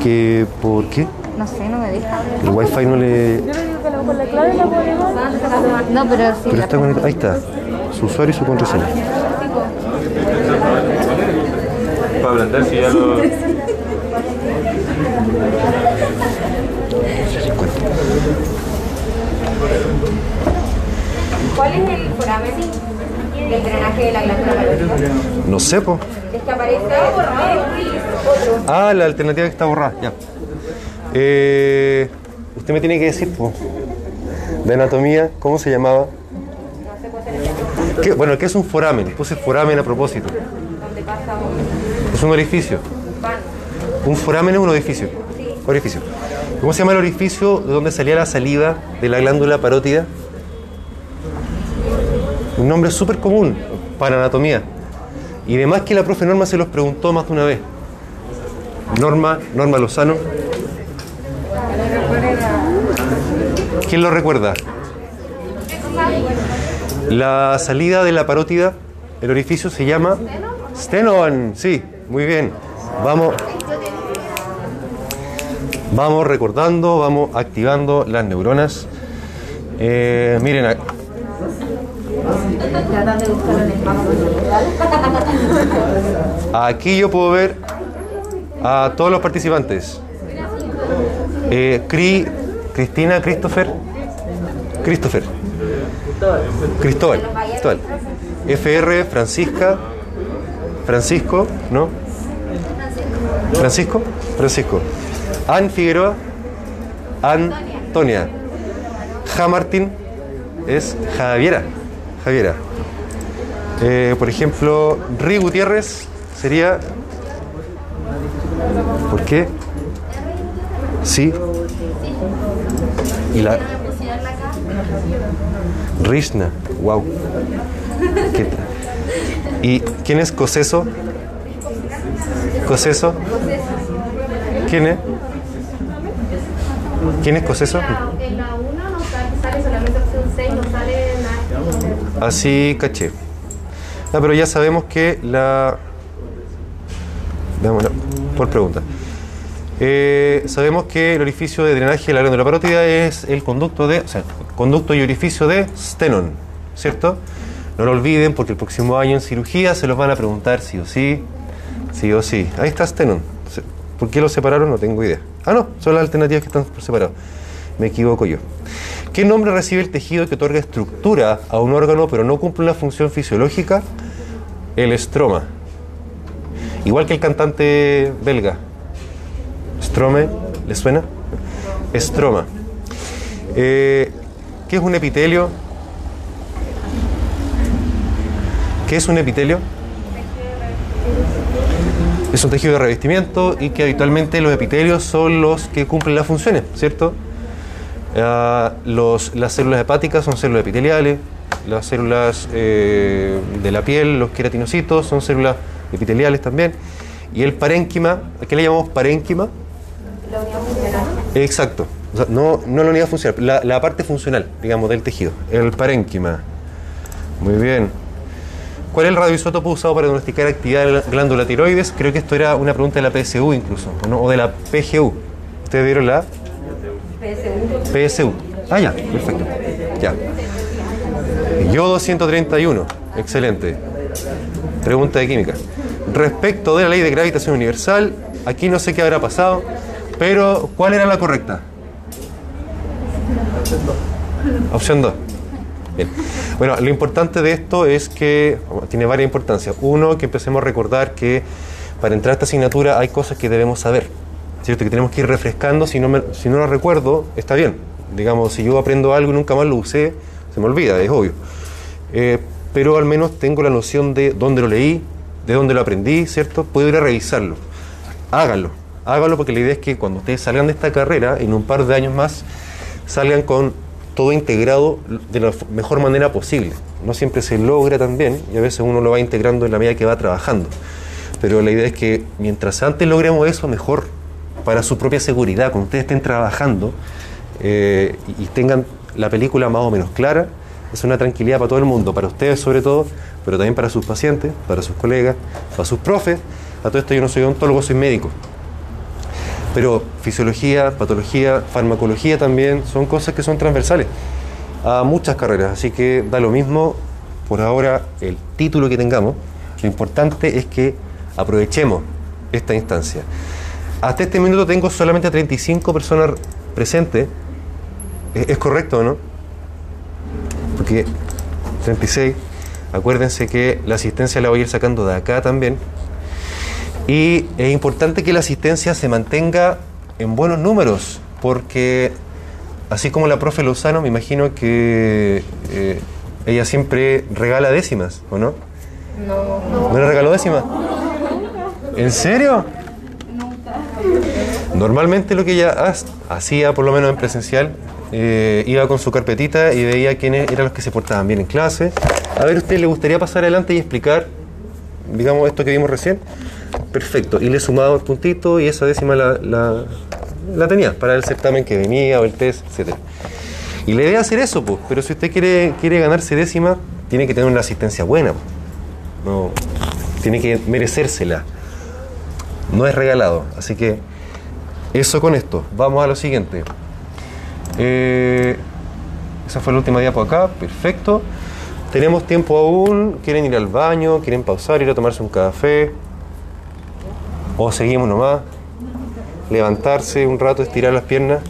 ¿Qué, 0.02 0.46
¿Por 0.60 0.84
qué? 0.86 1.06
No 1.38 1.46
sé, 1.46 1.68
no 1.68 1.78
me 1.78 1.90
deja. 1.90 2.20
El 2.42 2.50
wifi 2.50 2.86
no 2.86 2.96
le... 2.96 3.42
No, 5.90 6.06
pero 6.08 6.34
sí. 6.34 6.40
Pero 6.50 6.62
está 6.62 6.76
conectado. 6.78 7.06
Ahí 7.06 7.12
está. 7.12 7.38
Su 7.98 8.06
usuario 8.06 8.34
y 8.34 8.38
su 8.38 8.44
contraseña. 8.44 8.84
Para 12.22 12.34
aprender 12.34 12.64
si 12.64 12.76
ya 12.76 12.88
lo. 12.88 13.16
¿Cuál 21.56 21.72
es 21.74 21.88
el 21.88 22.08
foramen 22.14 22.52
del 23.50 23.62
drenaje 23.62 24.04
de 24.04 24.12
la 24.12 24.22
glándula? 24.22 24.54
No 25.46 25.60
sé, 25.60 25.80
po. 25.80 25.98
Es 26.32 26.42
que 26.42 26.50
aparece. 26.50 26.84
Ah, 28.66 28.92
la 28.94 29.04
alternativa 29.04 29.46
que 29.46 29.52
está 29.52 29.66
borrada. 29.66 29.94
Ya. 30.00 30.12
Eh, 31.14 32.08
usted 32.56 32.72
me 32.72 32.80
tiene 32.80 32.98
que 32.98 33.06
decir, 33.06 33.32
po. 33.34 33.52
De 34.64 34.74
anatomía, 34.74 35.30
¿cómo 35.38 35.58
se 35.58 35.70
llamaba? 35.70 36.06
¿Qué- 38.00 38.12
bueno, 38.14 38.36
¿qué 38.38 38.46
es 38.46 38.54
un 38.54 38.64
foramen? 38.64 39.12
Puse 39.14 39.36
foramen 39.36 39.78
a 39.78 39.82
propósito. 39.82 40.28
Es 42.14 42.22
un 42.22 42.30
orificio. 42.30 42.78
Un 44.06 44.16
foramen 44.16 44.54
es 44.54 44.60
un 44.60 44.68
orificio. 44.68 45.08
Orificio. 45.66 46.00
¿Cómo 46.60 46.72
se 46.72 46.80
llama 46.80 46.92
el 46.92 46.98
orificio 46.98 47.58
de 47.60 47.72
donde 47.72 47.90
salía 47.90 48.14
la 48.16 48.26
saliva 48.26 48.76
de 49.00 49.08
la 49.08 49.18
glándula 49.20 49.58
parótida? 49.58 50.06
Un 52.56 52.68
nombre 52.68 52.90
súper 52.90 53.18
común 53.18 53.56
para 53.98 54.16
anatomía. 54.16 54.62
Y 55.46 55.56
además 55.56 55.82
que 55.82 55.94
la 55.94 56.04
profe 56.04 56.24
Norma 56.24 56.46
se 56.46 56.56
los 56.56 56.68
preguntó 56.68 57.12
más 57.12 57.26
de 57.26 57.32
una 57.32 57.44
vez. 57.44 57.58
Norma, 59.00 59.38
Norma 59.54 59.78
Lozano. 59.78 60.14
¿Quién 63.88 64.02
lo 64.02 64.10
recuerda? 64.10 64.54
La 67.08 67.58
salida 67.58 68.04
de 68.04 68.12
la 68.12 68.26
parótida, 68.26 68.72
el 69.20 69.30
orificio 69.30 69.70
se 69.70 69.84
llama 69.84 70.16
Stenon. 70.76 71.52
Sí, 71.54 71.82
muy 72.08 72.26
bien. 72.26 72.52
Vamos. 73.04 73.34
Vamos 75.94 76.26
recordando, 76.26 76.98
vamos 76.98 77.30
activando 77.34 78.04
las 78.08 78.24
neuronas. 78.24 78.86
Eh, 79.78 80.38
miren, 80.42 80.76
aquí 86.52 86.98
yo 86.98 87.10
puedo 87.10 87.30
ver 87.32 87.56
a 88.62 88.92
todos 88.96 89.10
los 89.10 89.20
participantes. 89.20 90.00
Eh, 91.50 91.82
Cri, 91.88 92.26
Cristina, 92.72 93.20
Christopher, 93.20 93.70
Christopher, 94.84 95.22
Cristóbal, 96.80 97.20
Cristóbal, 97.50 97.78
FR, 98.48 99.04
Francisca, 99.04 99.78
Francisco, 100.86 101.46
¿no? 101.70 101.88
Francisco, 103.54 104.02
Francisco, 104.36 104.80
Ann 105.46 105.70
Figueroa, 105.70 106.14
Antonia, 107.22 108.28
Ja 109.36 109.48
Martín 109.48 109.90
es 110.66 110.96
Javiera, 111.16 111.62
Javiera. 112.24 112.54
Eh, 113.80 114.14
por 114.18 114.28
ejemplo, 114.28 114.98
Ri 115.18 115.38
Gutiérrez 115.38 116.06
sería. 116.36 116.78
¿Por 119.10 119.22
qué? 119.24 119.48
Sí. 121.02 121.32
Y 123.34 123.42
la. 123.42 123.58
Rishna, 126.02 126.50
wow. 126.82 127.04
¿Y 129.62 129.80
quién 130.04 130.18
es 130.18 130.32
Coseso? 130.32 130.86
¿Coseso? 132.66 133.14
¿Quién 134.68 134.86
es? 134.86 134.96
¿Quién 137.22 137.36
es 137.36 137.42
Coseso? 137.44 137.80
En 138.20 138.36
la 138.36 138.54
1 138.54 138.90
no 138.90 139.00
sale, 139.00 139.62
solamente 139.62 139.98
opción 139.98 140.24
6, 140.34 140.50
no 140.54 140.62
sale 140.70 140.96
nada. 141.22 142.26
Así 142.26 142.76
caché. 142.78 143.10
Ah, 144.12 144.18
pero 144.20 144.34
ya 144.34 144.46
sabemos 144.46 144.84
que 144.84 145.18
la. 145.22 145.78
Veámoslo, 147.62 147.90
por 148.36 148.48
pregunta. 148.48 148.82
Eh, 149.80 150.44
sabemos 150.46 150.84
que 150.84 151.16
el 151.16 151.22
orificio 151.22 151.64
de 151.64 151.74
drenaje 151.74 152.06
de 152.06 152.12
la 152.12 152.20
glándula 152.20 152.44
parótida 152.44 152.84
es 152.84 153.24
el 153.24 153.42
conducto 153.42 153.88
de, 153.88 154.00
o 154.00 154.08
sea, 154.08 154.22
conducto 154.62 154.94
y 154.94 155.02
orificio 155.02 155.48
de 155.48 155.66
Stenon, 155.76 156.30
¿cierto? 156.76 157.16
No 157.76 157.84
lo 157.84 157.90
olviden 157.90 158.32
porque 158.32 158.52
el 158.52 158.56
próximo 158.56 158.96
año 158.96 159.14
en 159.14 159.20
cirugía 159.20 159.74
se 159.74 159.88
los 159.88 159.98
van 159.98 160.12
a 160.12 160.14
preguntar 160.14 160.60
sí 160.60 160.78
o 160.78 160.86
sí, 160.86 161.20
sí 161.92 162.12
o 162.12 162.22
sí. 162.22 162.48
Ahí 162.58 162.68
está 162.68 162.86
Stenon. 162.86 163.20
¿Por 163.98 164.08
qué 164.08 164.20
lo 164.20 164.28
separaron? 164.28 164.70
No 164.70 164.78
tengo 164.78 165.02
idea. 165.02 165.18
Ah, 165.44 165.52
no, 165.52 165.66
son 165.80 165.94
las 165.94 166.02
alternativas 166.02 166.44
que 166.44 166.46
están 166.46 166.64
por. 166.64 167.10
Me 167.80 167.88
equivoco 167.88 168.24
yo. 168.24 168.36
¿Qué 169.12 169.24
nombre 169.24 169.50
recibe 169.50 169.82
el 169.82 169.90
tejido 169.90 170.28
que 170.28 170.36
otorga 170.36 170.60
estructura 170.60 171.40
a 171.48 171.58
un 171.58 171.72
órgano 171.72 172.06
pero 172.06 172.22
no 172.22 172.38
cumple 172.38 172.62
una 172.62 172.74
función 172.74 173.10
fisiológica? 173.10 173.82
El 174.76 174.92
estroma. 174.92 175.42
Igual 176.84 177.06
que 177.06 177.14
el 177.14 177.18
cantante 177.18 178.12
belga. 178.24 178.58
Strome, 179.82 180.28
¿le 180.68 180.74
suena? 180.76 181.02
Estroma. 181.92 182.46
Eh, 183.56 184.11
¿Qué 184.72 184.76
es 184.78 184.82
un 184.82 184.94
epitelio? 184.94 185.50
¿Qué 188.88 188.96
es 188.96 189.06
un 189.06 189.18
epitelio? 189.18 189.58
es 192.32 192.42
un 192.42 192.48
tejido 192.48 192.72
de 192.72 192.78
revestimiento 192.78 193.54
y 193.60 193.68
que 193.68 193.82
habitualmente 193.82 194.40
los 194.40 194.50
epitelios 194.50 195.04
son 195.04 195.42
los 195.42 195.64
que 195.66 195.86
cumplen 195.86 196.14
las 196.14 196.26
funciones, 196.26 196.62
¿cierto? 196.74 197.12
Ah, 198.16 198.72
los- 198.86 199.34
las 199.34 199.52
células 199.52 199.78
hepáticas 199.82 200.24
son 200.24 200.38
células 200.38 200.62
epiteliales, 200.62 201.18
las 201.68 201.84
células 201.84 202.48
eh, 202.54 203.38
de 203.62 203.70
la 203.72 203.82
piel, 203.82 204.18
los 204.18 204.30
queratinocitos, 204.30 205.04
son 205.06 205.20
células 205.20 205.56
epiteliales 205.92 206.40
también. 206.40 206.72
Y 207.34 207.42
el 207.42 207.52
parénquima, 207.52 208.22
¿a 208.42 208.46
qué 208.46 208.56
le 208.56 208.62
llamamos 208.62 208.88
parénquima? 208.88 209.48
Exacto. 211.34 211.86
No, 212.28 212.60
no 212.66 212.84
la 212.84 212.90
unidad 212.90 213.08
funcional, 213.08 213.46
la, 213.46 213.64
la 213.64 213.80
parte 213.80 214.04
funcional, 214.04 214.46
digamos, 214.60 214.90
del 214.90 215.02
tejido. 215.02 215.32
El 215.50 215.70
parénquima. 215.70 216.40
Muy 217.40 217.54
bien. 217.54 217.90
¿Cuál 218.92 219.06
es 219.06 219.10
el 219.10 219.16
radioisótopo 219.16 219.70
usado 219.70 219.94
para 219.94 220.06
diagnosticar 220.06 220.46
actividad 220.46 220.84
de 220.84 220.92
la 220.92 221.00
glándula 221.00 221.46
tiroides? 221.46 221.94
Creo 221.96 222.12
que 222.12 222.18
esto 222.18 222.34
era 222.34 222.56
una 222.56 222.74
pregunta 222.74 223.00
de 223.00 223.02
la 223.02 223.10
PSU 223.10 223.54
incluso, 223.54 223.90
¿o, 224.10 224.30
de 224.30 224.36
la 224.36 224.52
PGU. 224.52 225.14
¿Ustedes 225.64 225.86
vieron 225.86 226.04
la 226.04 226.24
PSU? 227.90 228.34
Ah, 228.68 228.80
ya, 228.80 228.92
perfecto. 228.92 229.46
Ya. 229.98 230.14
Yodo 231.72 231.98
131. 231.98 232.86
Excelente. 233.16 233.76
Pregunta 234.84 235.20
de 235.20 235.28
química. 235.28 235.54
Respecto 236.12 236.76
de 236.76 236.82
la 236.84 236.90
ley 236.90 237.00
de 237.00 237.10
gravitación 237.10 237.54
universal, 237.54 238.12
aquí 238.44 238.68
no 238.68 238.78
sé 238.78 238.92
qué 238.92 239.00
habrá 239.00 239.20
pasado, 239.20 239.62
pero 240.18 240.68
¿cuál 240.76 240.92
era 240.92 241.06
la 241.06 241.18
correcta? 241.18 241.62
Opción 244.72 245.02
2. 245.02 245.12
Bien. 245.96 246.08
Bueno, 246.58 246.76
lo 246.80 246.88
importante 246.88 247.42
de 247.42 247.52
esto 247.52 247.86
es 247.86 248.08
que 248.08 248.58
tiene 248.88 249.04
varias 249.06 249.26
importancias. 249.26 249.76
Uno, 249.80 250.16
que 250.18 250.24
empecemos 250.26 250.62
a 250.62 250.64
recordar 250.64 251.14
que 251.14 251.42
para 252.00 252.14
entrar 252.14 252.30
a 252.30 252.34
esta 252.34 252.44
asignatura 252.44 252.98
hay 252.98 253.08
cosas 253.08 253.38
que 253.38 253.48
debemos 253.48 253.80
saber. 253.80 254.06
¿Cierto? 254.62 254.84
Que 254.84 254.90
tenemos 254.90 255.10
que 255.10 255.20
ir 255.22 255.26
refrescando. 255.26 255.86
Si 255.86 255.98
no, 256.00 256.08
me- 256.08 256.22
si 256.32 256.48
no 256.48 256.58
lo 256.58 256.66
recuerdo, 256.66 257.24
está 257.36 257.54
bien. 257.54 257.76
Digamos, 258.16 258.52
si 258.52 258.64
yo 258.64 258.78
aprendo 258.78 259.12
algo 259.14 259.32
y 259.32 259.34
nunca 259.34 259.54
más 259.54 259.66
lo 259.66 259.76
usé, 259.76 260.14
se 260.54 260.60
me 260.60 260.66
olvida, 260.66 261.00
es 261.00 261.10
obvio. 261.10 261.32
Eh, 262.12 262.38
pero 262.72 262.96
al 262.96 263.04
menos 263.04 263.38
tengo 263.38 263.62
la 263.62 263.70
noción 263.70 264.14
de 264.14 264.32
dónde 264.32 264.62
lo 264.62 264.68
leí, 264.68 265.02
de 265.46 265.54
dónde 265.54 265.74
lo 265.74 265.80
aprendí, 265.80 266.26
¿cierto? 266.26 266.64
Puedo 266.64 266.88
ir 266.88 266.96
a 266.96 267.00
revisarlo. 267.00 267.56
Háganlo. 268.30 268.70
Háganlo 269.04 269.36
porque 269.36 269.52
la 269.52 269.60
idea 269.60 269.72
es 269.72 269.78
que 269.78 269.96
cuando 269.98 270.20
ustedes 270.20 270.40
salgan 270.42 270.66
de 270.68 270.72
esta 270.74 270.92
carrera, 270.92 271.36
en 271.40 271.52
un 271.52 271.64
par 271.64 271.84
de 271.86 271.94
años 271.94 272.14
más, 272.14 272.44
salgan 273.06 273.42
con 273.42 273.72
todo 274.14 274.32
integrado 274.32 274.98
de 275.30 275.40
la 275.40 275.52
mejor 275.70 276.00
manera 276.00 276.32
posible. 276.32 276.72
No 277.04 277.14
siempre 277.14 277.42
se 277.42 277.58
logra 277.58 277.98
también 277.98 278.40
y 278.52 278.58
a 278.58 278.60
veces 278.60 278.80
uno 278.80 279.00
lo 279.00 279.10
va 279.10 279.20
integrando 279.20 279.66
en 279.66 279.72
la 279.72 279.78
medida 279.78 279.94
que 279.94 280.04
va 280.04 280.16
trabajando. 280.16 280.68
Pero 281.40 281.62
la 281.62 281.70
idea 281.70 281.86
es 281.86 281.92
que 281.92 282.24
mientras 282.38 282.82
antes 282.82 283.08
logremos 283.08 283.48
eso, 283.48 283.66
mejor 283.68 284.06
para 284.64 284.82
su 284.82 284.98
propia 284.98 285.18
seguridad, 285.18 285.72
cuando 285.72 285.86
ustedes 285.86 286.02
estén 286.02 286.20
trabajando 286.20 286.92
eh, 287.60 288.16
y 288.38 288.46
tengan 288.46 288.86
la 289.16 289.28
película 289.28 289.68
más 289.68 289.82
o 289.82 289.90
menos 289.90 290.10
clara, 290.10 290.48
es 290.92 291.04
una 291.04 291.18
tranquilidad 291.18 291.58
para 291.58 291.68
todo 291.68 291.78
el 291.78 291.84
mundo, 291.84 292.12
para 292.12 292.28
ustedes 292.28 292.60
sobre 292.60 292.82
todo, 292.82 293.06
pero 293.44 293.56
también 293.56 293.74
para 293.74 293.88
sus 293.88 294.04
pacientes, 294.04 294.52
para 294.68 294.82
sus 294.82 294.94
colegas, 294.96 295.36
para 295.70 295.84
sus 295.84 295.98
profes. 295.98 296.38
A 296.84 296.88
todo 296.88 296.98
esto 296.98 297.14
yo 297.14 297.20
no 297.20 297.28
soy 297.28 297.42
odontólogo, 297.42 297.82
soy 297.82 297.96
médico. 297.96 298.30
Pero 299.74 300.02
fisiología, 300.20 300.98
patología, 300.98 301.62
farmacología 301.72 302.38
también 302.38 302.84
son 302.86 303.06
cosas 303.06 303.34
que 303.34 303.42
son 303.42 303.56
transversales 303.58 304.06
a 304.84 305.02
muchas 305.04 305.36
carreras. 305.36 305.72
Así 305.72 305.90
que 305.90 306.24
da 306.30 306.40
lo 306.40 306.50
mismo 306.50 306.94
por 307.48 307.60
ahora 307.60 308.02
el 308.20 308.36
título 308.56 308.88
que 308.88 308.96
tengamos. 308.96 309.34
Lo 309.82 309.88
importante 309.88 310.58
es 310.58 310.66
que 310.66 310.94
aprovechemos 311.36 312.02
esta 312.52 312.74
instancia. 312.74 313.22
Hasta 314.00 314.24
este 314.24 314.40
minuto 314.40 314.66
tengo 314.66 314.90
solamente 314.90 315.30
35 315.30 315.92
personas 315.92 316.30
presentes. 316.74 317.28
¿Es, 318.34 318.58
correcto 318.58 318.98
o 318.98 319.02
no? 319.02 319.16
Porque 320.76 321.04
36. 321.84 322.34
Acuérdense 322.92 323.46
que 323.46 323.80
la 323.86 323.94
asistencia 323.94 324.40
la 324.40 324.50
voy 324.50 324.60
a 324.60 324.62
ir 324.62 324.68
sacando 324.68 325.06
de 325.06 325.14
acá 325.14 325.40
también. 325.40 325.78
Y 327.06 327.46
es 327.58 327.72
importante 327.72 328.22
que 328.22 328.32
la 328.32 328.40
asistencia 328.40 328.94
se 328.94 329.08
mantenga 329.08 329.78
en 330.18 330.36
buenos 330.36 330.58
números, 330.58 331.20
porque 331.40 332.12
así 332.90 333.10
como 333.10 333.26
la 333.26 333.38
profe 333.38 333.62
Lozano, 333.62 334.02
me 334.02 334.08
imagino 334.08 334.54
que 334.54 335.42
eh, 335.72 336.00
ella 336.46 336.64
siempre 336.64 337.24
regala 337.32 337.70
décimas, 337.70 338.22
¿o 338.30 338.38
no? 338.38 338.54
No. 339.26 339.90
¿No 339.90 339.98
le 339.98 340.06
regaló 340.06 340.30
décimas? 340.30 340.64
¿En 341.96 342.10
serio? 342.10 342.64
Normalmente 344.74 345.34
lo 345.34 345.44
que 345.44 345.52
ella 345.52 345.94
hacía, 346.28 346.72
por 346.72 346.84
lo 346.84 346.92
menos 346.92 347.10
en 347.10 347.16
presencial, 347.16 347.72
eh, 348.12 348.64
iba 348.66 348.86
con 348.88 348.98
su 348.98 349.10
carpetita 349.10 349.72
y 349.72 349.84
veía 349.84 350.18
quiénes 350.18 350.50
eran 350.50 350.64
los 350.64 350.72
que 350.72 350.82
se 350.82 350.90
portaban 350.90 351.26
bien 351.26 351.40
en 351.40 351.46
clase. 351.46 351.92
A 352.38 352.44
ver, 352.44 352.56
¿usted 352.58 352.78
le 352.78 352.86
gustaría 352.86 353.18
pasar 353.18 353.44
adelante 353.44 353.74
y 353.74 353.78
explicar, 353.78 354.26
digamos, 355.14 355.48
esto 355.48 355.64
que 355.64 355.70
vimos 355.70 355.90
recién? 355.90 356.18
Perfecto. 356.92 357.40
Y 357.40 357.48
le 357.48 357.58
sumaba 357.58 357.94
el 357.94 358.02
puntito 358.02 358.60
y 358.60 358.68
esa 358.68 358.84
décima 358.84 359.16
la, 359.16 359.38
la, 359.40 360.68
tenía 360.68 360.98
para 360.98 361.14
el 361.14 361.24
certamen 361.24 361.64
que 361.64 361.78
venía 361.78 362.20
o 362.20 362.24
el 362.24 362.32
test, 362.32 362.66
etcétera. 362.66 362.98
Y 363.86 363.94
la 363.94 364.02
idea 364.02 364.20
es 364.20 364.26
hacer 364.26 364.38
eso, 364.38 364.62
pues. 364.64 364.78
Pero 364.88 365.02
si 365.02 365.14
usted 365.14 365.32
quiere, 365.32 365.74
quiere 365.80 365.98
ganarse 365.98 366.36
décima, 366.36 366.76
tiene 367.08 367.26
que 367.26 367.34
tener 367.34 367.50
una 367.50 367.60
asistencia 367.60 368.04
buena. 368.04 368.34
No, 369.24 369.50
tiene 370.22 370.40
que 370.40 370.60
merecérsela. 370.66 371.44
No 372.72 372.86
es 372.86 372.94
regalado. 372.94 373.44
Así 373.56 373.74
que 373.74 373.98
eso 374.92 375.20
con 375.20 375.34
esto. 375.34 375.64
Vamos 375.76 376.04
a 376.04 376.06
lo 376.06 376.14
siguiente. 376.14 376.62
Eh, 377.78 378.56
esa 379.46 379.60
fue 379.60 379.72
la 379.72 379.78
última 379.78 380.00
diapo 380.00 380.20
acá. 380.20 380.48
Perfecto. 380.48 381.22
Tenemos 381.92 382.26
tiempo 382.26 382.58
aún. 382.58 383.18
¿Quieren 383.24 383.46
ir 383.46 383.56
al 383.56 383.66
baño? 383.66 384.20
¿Quieren 384.20 384.42
pausar? 384.42 384.82
¿Ir 384.82 384.90
a 384.90 384.94
tomarse 384.94 385.22
un 385.22 385.28
café? 385.28 385.92
¿O 387.56 387.70
seguimos 387.70 388.08
nomás? 388.08 388.40
Levantarse 389.50 390.26
un 390.26 390.38
rato, 390.38 390.62
estirar 390.62 390.92
las 390.92 391.04
piernas. 391.04 391.42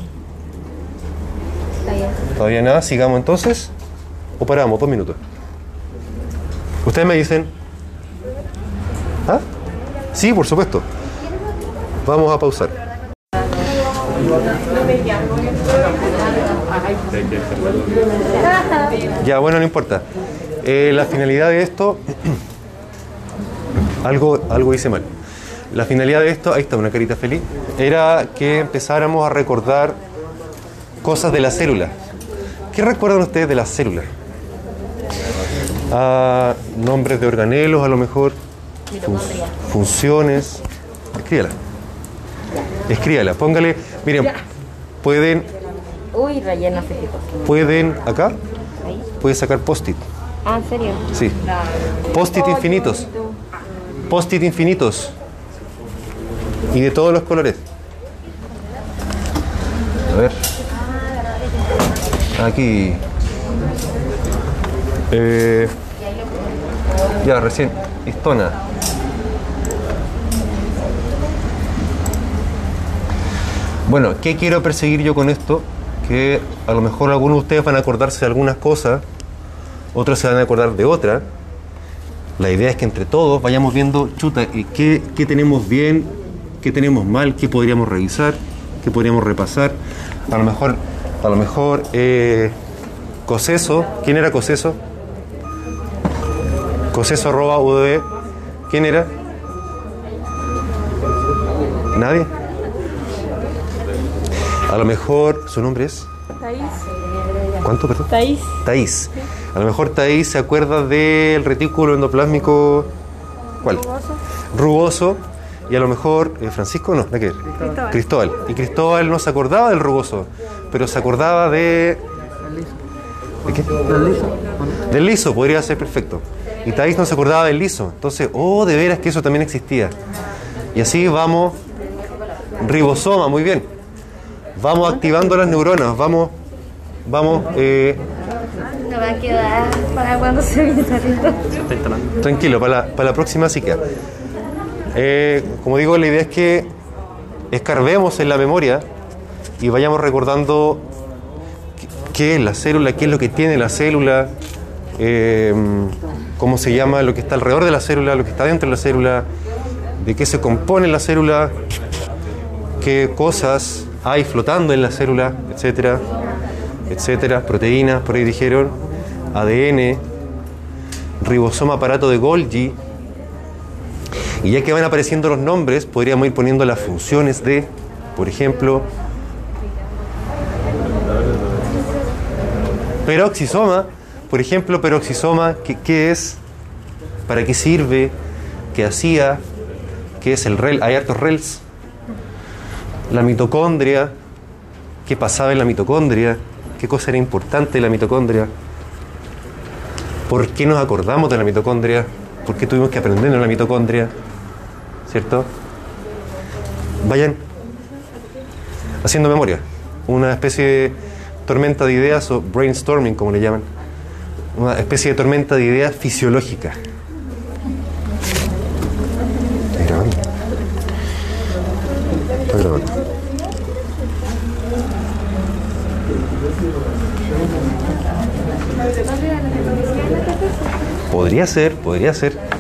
Todavía 2.37 2.63
nada. 2.63 2.83
Sigamos 2.83 3.19
entonces. 3.19 3.71
¿O 4.39 4.47
paramos? 4.47 4.81
Dos 4.81 4.89
minutos. 4.89 5.17
Ustedes 6.85 7.07
me 7.07 7.15
dicen. 7.15 7.47
¿Ah? 9.29 9.39
Sí, 10.13 10.33
por 10.33 10.47
supuesto. 10.47 10.83
Vamos 12.07 12.33
a 12.33 12.39
pausar. 12.39 12.69
Ya, 19.25 19.39
bueno, 19.39 19.59
no 19.59 19.65
importa. 19.65 20.03
Eh, 20.65 20.91
la 20.93 21.05
finalidad 21.05 21.49
de 21.49 21.63
esto, 21.63 21.99
algo, 24.05 24.41
algo 24.51 24.75
hice 24.75 24.89
mal. 24.89 25.03
La 25.75 25.85
finalidad 25.87 26.21
de 26.21 26.31
esto, 26.31 26.53
ahí 26.53 26.63
está 26.63 26.77
una 26.77 26.91
carita 26.91 27.17
feliz, 27.17 27.41
era 27.79 28.29
que 28.37 28.59
empezáramos 28.61 29.25
a 29.25 29.31
recordar 29.31 29.95
cosas 31.03 31.33
de 31.33 31.41
la 31.41 31.51
célula. 31.51 31.89
¿Qué 32.75 32.83
recuerdan 32.83 33.23
ustedes 33.23 33.49
de 33.49 33.55
la 33.55 33.65
célula? 33.67 34.03
Ah, 35.93 36.55
nombres 36.77 37.21
de 37.21 37.27
organelos, 37.27 37.85
a 37.85 37.89
lo 37.89 37.97
mejor, 37.97 38.33
fun- 39.05 39.19
funciones. 39.71 40.61
Escríbala. 41.19 41.51
Escríbala, 42.89 43.35
póngale. 43.35 43.77
Miren, 44.05 44.29
pueden, 45.03 45.45
Uy, 46.15 46.35
físico. 46.35 47.19
pueden 47.47 47.95
acá, 48.07 48.33
puede 49.21 49.35
sacar 49.35 49.59
post-it. 49.59 49.97
Ah, 50.45 50.59
¿en 50.63 50.69
serio? 50.69 50.93
Sí. 51.13 51.31
Post-it 52.13 52.47
infinitos. 52.49 53.07
Post-it 54.11 54.43
infinitos. 54.43 55.11
Y 56.75 56.81
de 56.81 56.91
todos 56.91 57.13
los 57.13 57.23
colores. 57.23 57.57
A 60.13 60.17
ver. 60.21 60.33
Aquí. 62.43 62.95
Eh, 65.11 65.69
ya, 67.27 67.41
recién. 67.41 67.71
Histona. 68.07 68.51
Bueno, 73.89 74.15
¿qué 74.23 74.37
quiero 74.37 74.63
perseguir 74.63 75.03
yo 75.03 75.15
con 75.15 75.29
esto? 75.29 75.61
Que 76.09 76.41
a 76.67 76.73
lo 76.73 76.81
mejor 76.81 77.11
algunos 77.11 77.37
de 77.37 77.41
ustedes 77.43 77.65
van 77.65 77.77
a 77.77 77.81
acordarse 77.81 78.21
de 78.21 78.27
algunas 78.27 78.57
cosas, 78.57 79.03
otros 79.93 80.19
se 80.19 80.27
van 80.27 80.39
a 80.39 80.41
acordar 80.41 80.73
de 80.73 80.87
otras. 80.87 81.23
La 82.39 82.51
idea 82.51 82.71
es 82.71 82.77
que 82.77 82.87
entre 82.87 83.05
todos 83.05 83.43
vayamos 83.43 83.75
viendo, 83.75 84.09
chuta, 84.17 84.45
¿y 84.53 84.65
¿qué, 84.65 85.03
qué 85.15 85.27
tenemos 85.27 85.69
bien? 85.69 86.22
¿Qué 86.63 86.71
tenemos 86.71 87.05
mal? 87.05 87.35
¿Qué 87.35 87.49
podríamos 87.49 87.89
revisar? 87.89 88.35
¿Qué 88.85 88.93
podríamos 88.93 89.25
repasar? 89.25 89.73
A 90.31 90.39
lo 90.39 90.45
mejor, 90.45 90.77
a 91.25 91.29
lo 91.29 91.35
mejor, 91.35 91.83
eh, 91.93 92.53
Coseso, 93.27 93.85
¿quién 94.05 94.17
era 94.17 94.31
Coseso? 94.31 94.77
Coseso 96.93 97.31
arroba 97.31 97.59
UDB, 97.59 98.01
¿quién 98.71 98.85
era? 98.85 99.07
¿Nadie? 101.99 102.25
A 104.71 104.77
lo 104.79 104.85
mejor, 104.85 105.49
¿su 105.49 105.61
nombre 105.63 105.87
es? 105.87 106.07
Taís. 106.41 106.63
¿Cuánto, 107.65 107.89
perdón? 107.89 108.07
Taís. 108.09 108.41
Taís. 108.65 109.11
A 109.57 109.59
lo 109.59 109.67
mejor 109.67 109.89
Taís 109.89 110.31
se 110.31 110.39
acuerda 110.39 110.87
del 110.87 111.45
retículo 111.45 111.95
endoplásmico. 111.95 112.85
¿Cuál? 113.65 113.81
Rugoso. 114.57 115.17
Y 115.73 115.77
a 115.77 115.81
lo 115.81 115.89
mejor. 115.89 116.35
eh, 116.43 116.51
¿Francisco? 116.51 116.95
No, 116.95 117.05
¿de 117.05 117.19
qué? 117.19 117.33
Cristóbal. 117.33 117.91
Cristóbal. 117.91 118.31
Y 118.49 118.53
Cristóbal 118.55 119.09
no 119.09 119.19
se 119.19 119.31
acordaba 119.31 119.71
del 119.71 119.81
rugoso, 119.81 120.27
pero 120.71 120.87
se 120.87 120.99
acordaba 120.99 121.49
de. 121.49 121.97
¿De 123.47 123.53
qué? 123.55 123.65
Del 124.93 125.07
liso, 125.07 125.35
podría 125.35 125.63
ser 125.63 125.79
perfecto. 125.79 126.21
Y 126.67 126.73
Taís 126.73 126.99
no 126.99 127.07
se 127.07 127.15
acordaba 127.15 127.47
del 127.47 127.59
liso. 127.59 127.91
Entonces, 127.95 128.29
oh, 128.35 128.67
de 128.67 128.77
veras 128.77 128.99
que 128.99 129.09
eso 129.09 129.23
también 129.23 129.41
existía. 129.43 129.89
Y 130.75 130.83
así 130.83 131.09
vamos. 131.09 131.55
Ribosoma, 132.69 133.29
muy 133.29 133.43
bien. 133.43 133.65
Vamos 134.61 134.93
activando 134.93 135.37
las 135.39 135.49
neuronas, 135.49 135.97
vamos. 135.97 136.29
Vamos. 137.07 137.45
eh, 137.57 137.97
No 138.91 138.99
va 138.99 139.09
a 139.09 139.15
quedar 139.19 139.71
para 139.95 140.19
cuando 140.19 140.43
se 140.43 140.65
viene. 140.67 140.85
Tranquilo, 142.21 142.61
para 142.61 142.73
la, 142.83 142.87
para 142.95 143.09
la 143.09 143.15
próxima 143.15 143.49
sí 143.49 143.63
queda. 143.63 143.79
Eh, 144.95 145.43
como 145.65 145.79
digo, 145.79 145.97
la 145.99 146.07
idea 146.07 146.21
es 146.21 146.27
que 146.29 146.67
escarbemos 147.51 148.21
en 148.21 148.29
la 148.29 148.37
memoria 148.37 148.81
y 149.61 149.69
vayamos 149.69 150.01
recordando 150.01 150.79
qué- 152.13 152.35
es 152.37 152.41
la 152.41 152.55
célula, 152.55 152.95
qué 152.95 153.07
es 153.07 153.11
lo 153.11 153.19
que 153.19 153.29
tiene 153.29 153.57
la 153.57 153.69
célula, 153.69 154.29
eh, 154.99 155.55
cómo 156.39 156.59
se 156.59 156.75
llama 156.75 157.03
lo 157.03 157.15
que 157.15 157.21
está 157.21 157.37
alrededor 157.37 157.65
de 157.65 157.71
la 157.71 157.81
célula, 157.81 158.15
lo 158.15 158.25
que 158.25 158.31
está 158.31 158.45
dentro 158.45 158.69
de 158.69 158.73
la 158.73 158.77
célula, 158.77 159.25
de 160.05 160.15
qué 160.15 160.27
se 160.27 160.41
compone 160.41 160.89
la 160.89 160.99
célula, 160.99 161.51
qué 162.83 163.11
cosas 163.15 163.85
hay 164.05 164.25
flotando 164.25 164.73
en 164.73 164.83
la 164.83 164.91
célula, 164.91 165.33
etcétera, 165.55 166.01
etcétera, 166.91 167.47
proteínas, 167.47 168.03
por 168.03 168.17
ahí 168.17 168.25
dijeron, 168.25 168.69
ADN, 169.35 169.97
ribosoma 171.23 171.75
aparato 171.75 172.11
de 172.11 172.17
Golgi. 172.19 172.73
Y 174.45 174.51
ya 174.51 174.63
que 174.65 174.73
van 174.73 174.83
apareciendo 174.83 175.29
los 175.29 175.39
nombres, 175.39 175.87
podríamos 175.87 176.27
ir 176.27 176.35
poniendo 176.35 176.65
las 176.65 176.81
funciones 176.81 177.45
de, 177.45 177.65
por 178.17 178.29
ejemplo, 178.29 178.83
peroxisoma. 183.07 183.87
Por 184.31 184.41
ejemplo, 184.41 184.81
peroxisoma, 184.81 185.57
¿qué, 185.85 186.11
es? 186.11 186.39
¿Para 187.29 187.45
qué 187.45 187.55
sirve? 187.55 188.11
¿Qué 188.75 188.85
hacía? 188.85 189.39
¿Qué 190.21 190.33
es 190.33 190.47
el 190.47 190.59
REL? 190.59 190.83
Hay 190.83 190.95
hartos 190.95 191.17
RELs. 191.19 191.61
La 193.13 193.23
mitocondria. 193.23 194.11
¿Qué 195.07 195.17
pasaba 195.17 195.53
en 195.53 195.59
la 195.59 195.65
mitocondria? 195.65 196.39
¿Qué 196.81 196.89
cosa 196.89 197.11
era 197.11 197.19
importante 197.19 197.79
en 197.79 197.83
la 197.83 197.91
mitocondria? 197.91 198.49
¿Por 200.29 200.49
qué 200.49 200.65
nos 200.65 200.79
acordamos 200.79 201.29
de 201.29 201.37
la 201.37 201.45
mitocondria? 201.45 202.07
¿Por 202.47 202.57
qué 202.57 202.67
tuvimos 202.67 202.89
que 202.89 202.99
aprender 202.99 203.33
en 203.33 203.41
la 203.41 203.47
mitocondria? 203.47 204.09
¿Cierto? 205.13 205.45
Vayan 207.07 207.37
haciendo 209.05 209.29
memoria. 209.29 209.61
Una 210.07 210.33
especie 210.33 210.65
de 210.65 210.93
tormenta 211.47 211.85
de 211.85 211.93
ideas 211.93 212.31
o 212.31 212.41
brainstorming, 212.41 213.15
como 213.15 213.31
le 213.31 213.41
llaman. 213.41 213.63
Una 214.57 214.79
especie 214.79 215.11
de 215.11 215.17
tormenta 215.19 215.57
de 215.57 215.65
ideas 215.65 215.95
fisiológica. 215.95 216.73
Podría 231.11 231.47
ser, 231.47 231.75
podría 231.75 232.15
ser. 232.15 232.52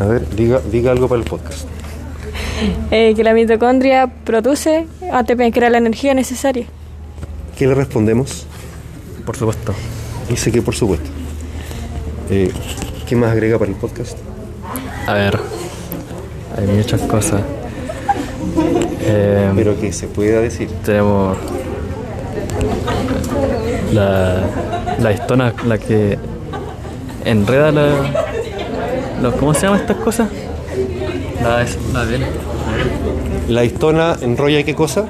A 0.00 0.04
ver, 0.06 0.28
diga, 0.34 0.60
diga 0.70 0.92
algo 0.92 1.08
para 1.08 1.20
el 1.20 1.26
podcast. 1.28 1.66
Eh, 2.90 3.12
que 3.14 3.22
la 3.24 3.32
mitocondria 3.34 4.06
produce 4.24 4.86
ATP, 5.12 5.52
que 5.52 5.58
era 5.58 5.70
la 5.70 5.78
energía 5.78 6.14
necesaria. 6.14 6.66
¿Qué 7.56 7.66
le 7.66 7.74
respondemos? 7.74 8.46
Por 9.26 9.36
supuesto. 9.36 9.74
Dice 10.28 10.50
que 10.50 10.62
por 10.62 10.74
supuesto. 10.74 11.08
Eh, 12.30 12.50
¿Qué 13.06 13.16
más 13.16 13.32
agrega 13.32 13.58
para 13.58 13.70
el 13.70 13.76
podcast? 13.76 14.16
A 15.06 15.14
ver. 15.14 15.38
Hay 16.56 16.66
muchas 16.66 17.00
cosas. 17.02 17.42
Eh, 19.02 19.50
Pero 19.54 19.78
que 19.80 19.92
se 19.92 20.06
pueda 20.06 20.40
decir. 20.40 20.68
tenemos 20.84 21.36
la, 23.92 24.42
la 25.00 25.12
histona, 25.12 25.52
la 25.66 25.78
que 25.78 26.18
enreda 27.24 27.72
la, 27.72 28.19
los- 29.22 29.34
¿Cómo 29.34 29.54
se 29.54 29.62
llaman 29.62 29.80
estas 29.80 29.96
cosas? 29.98 30.28
La, 31.42 31.62
es- 31.62 31.78
la 31.92 32.00
ADN. 32.00 32.24
La 33.48 33.64
histona 33.64 34.16
enrolla 34.20 34.62
qué 34.62 34.74
cosa? 34.74 35.06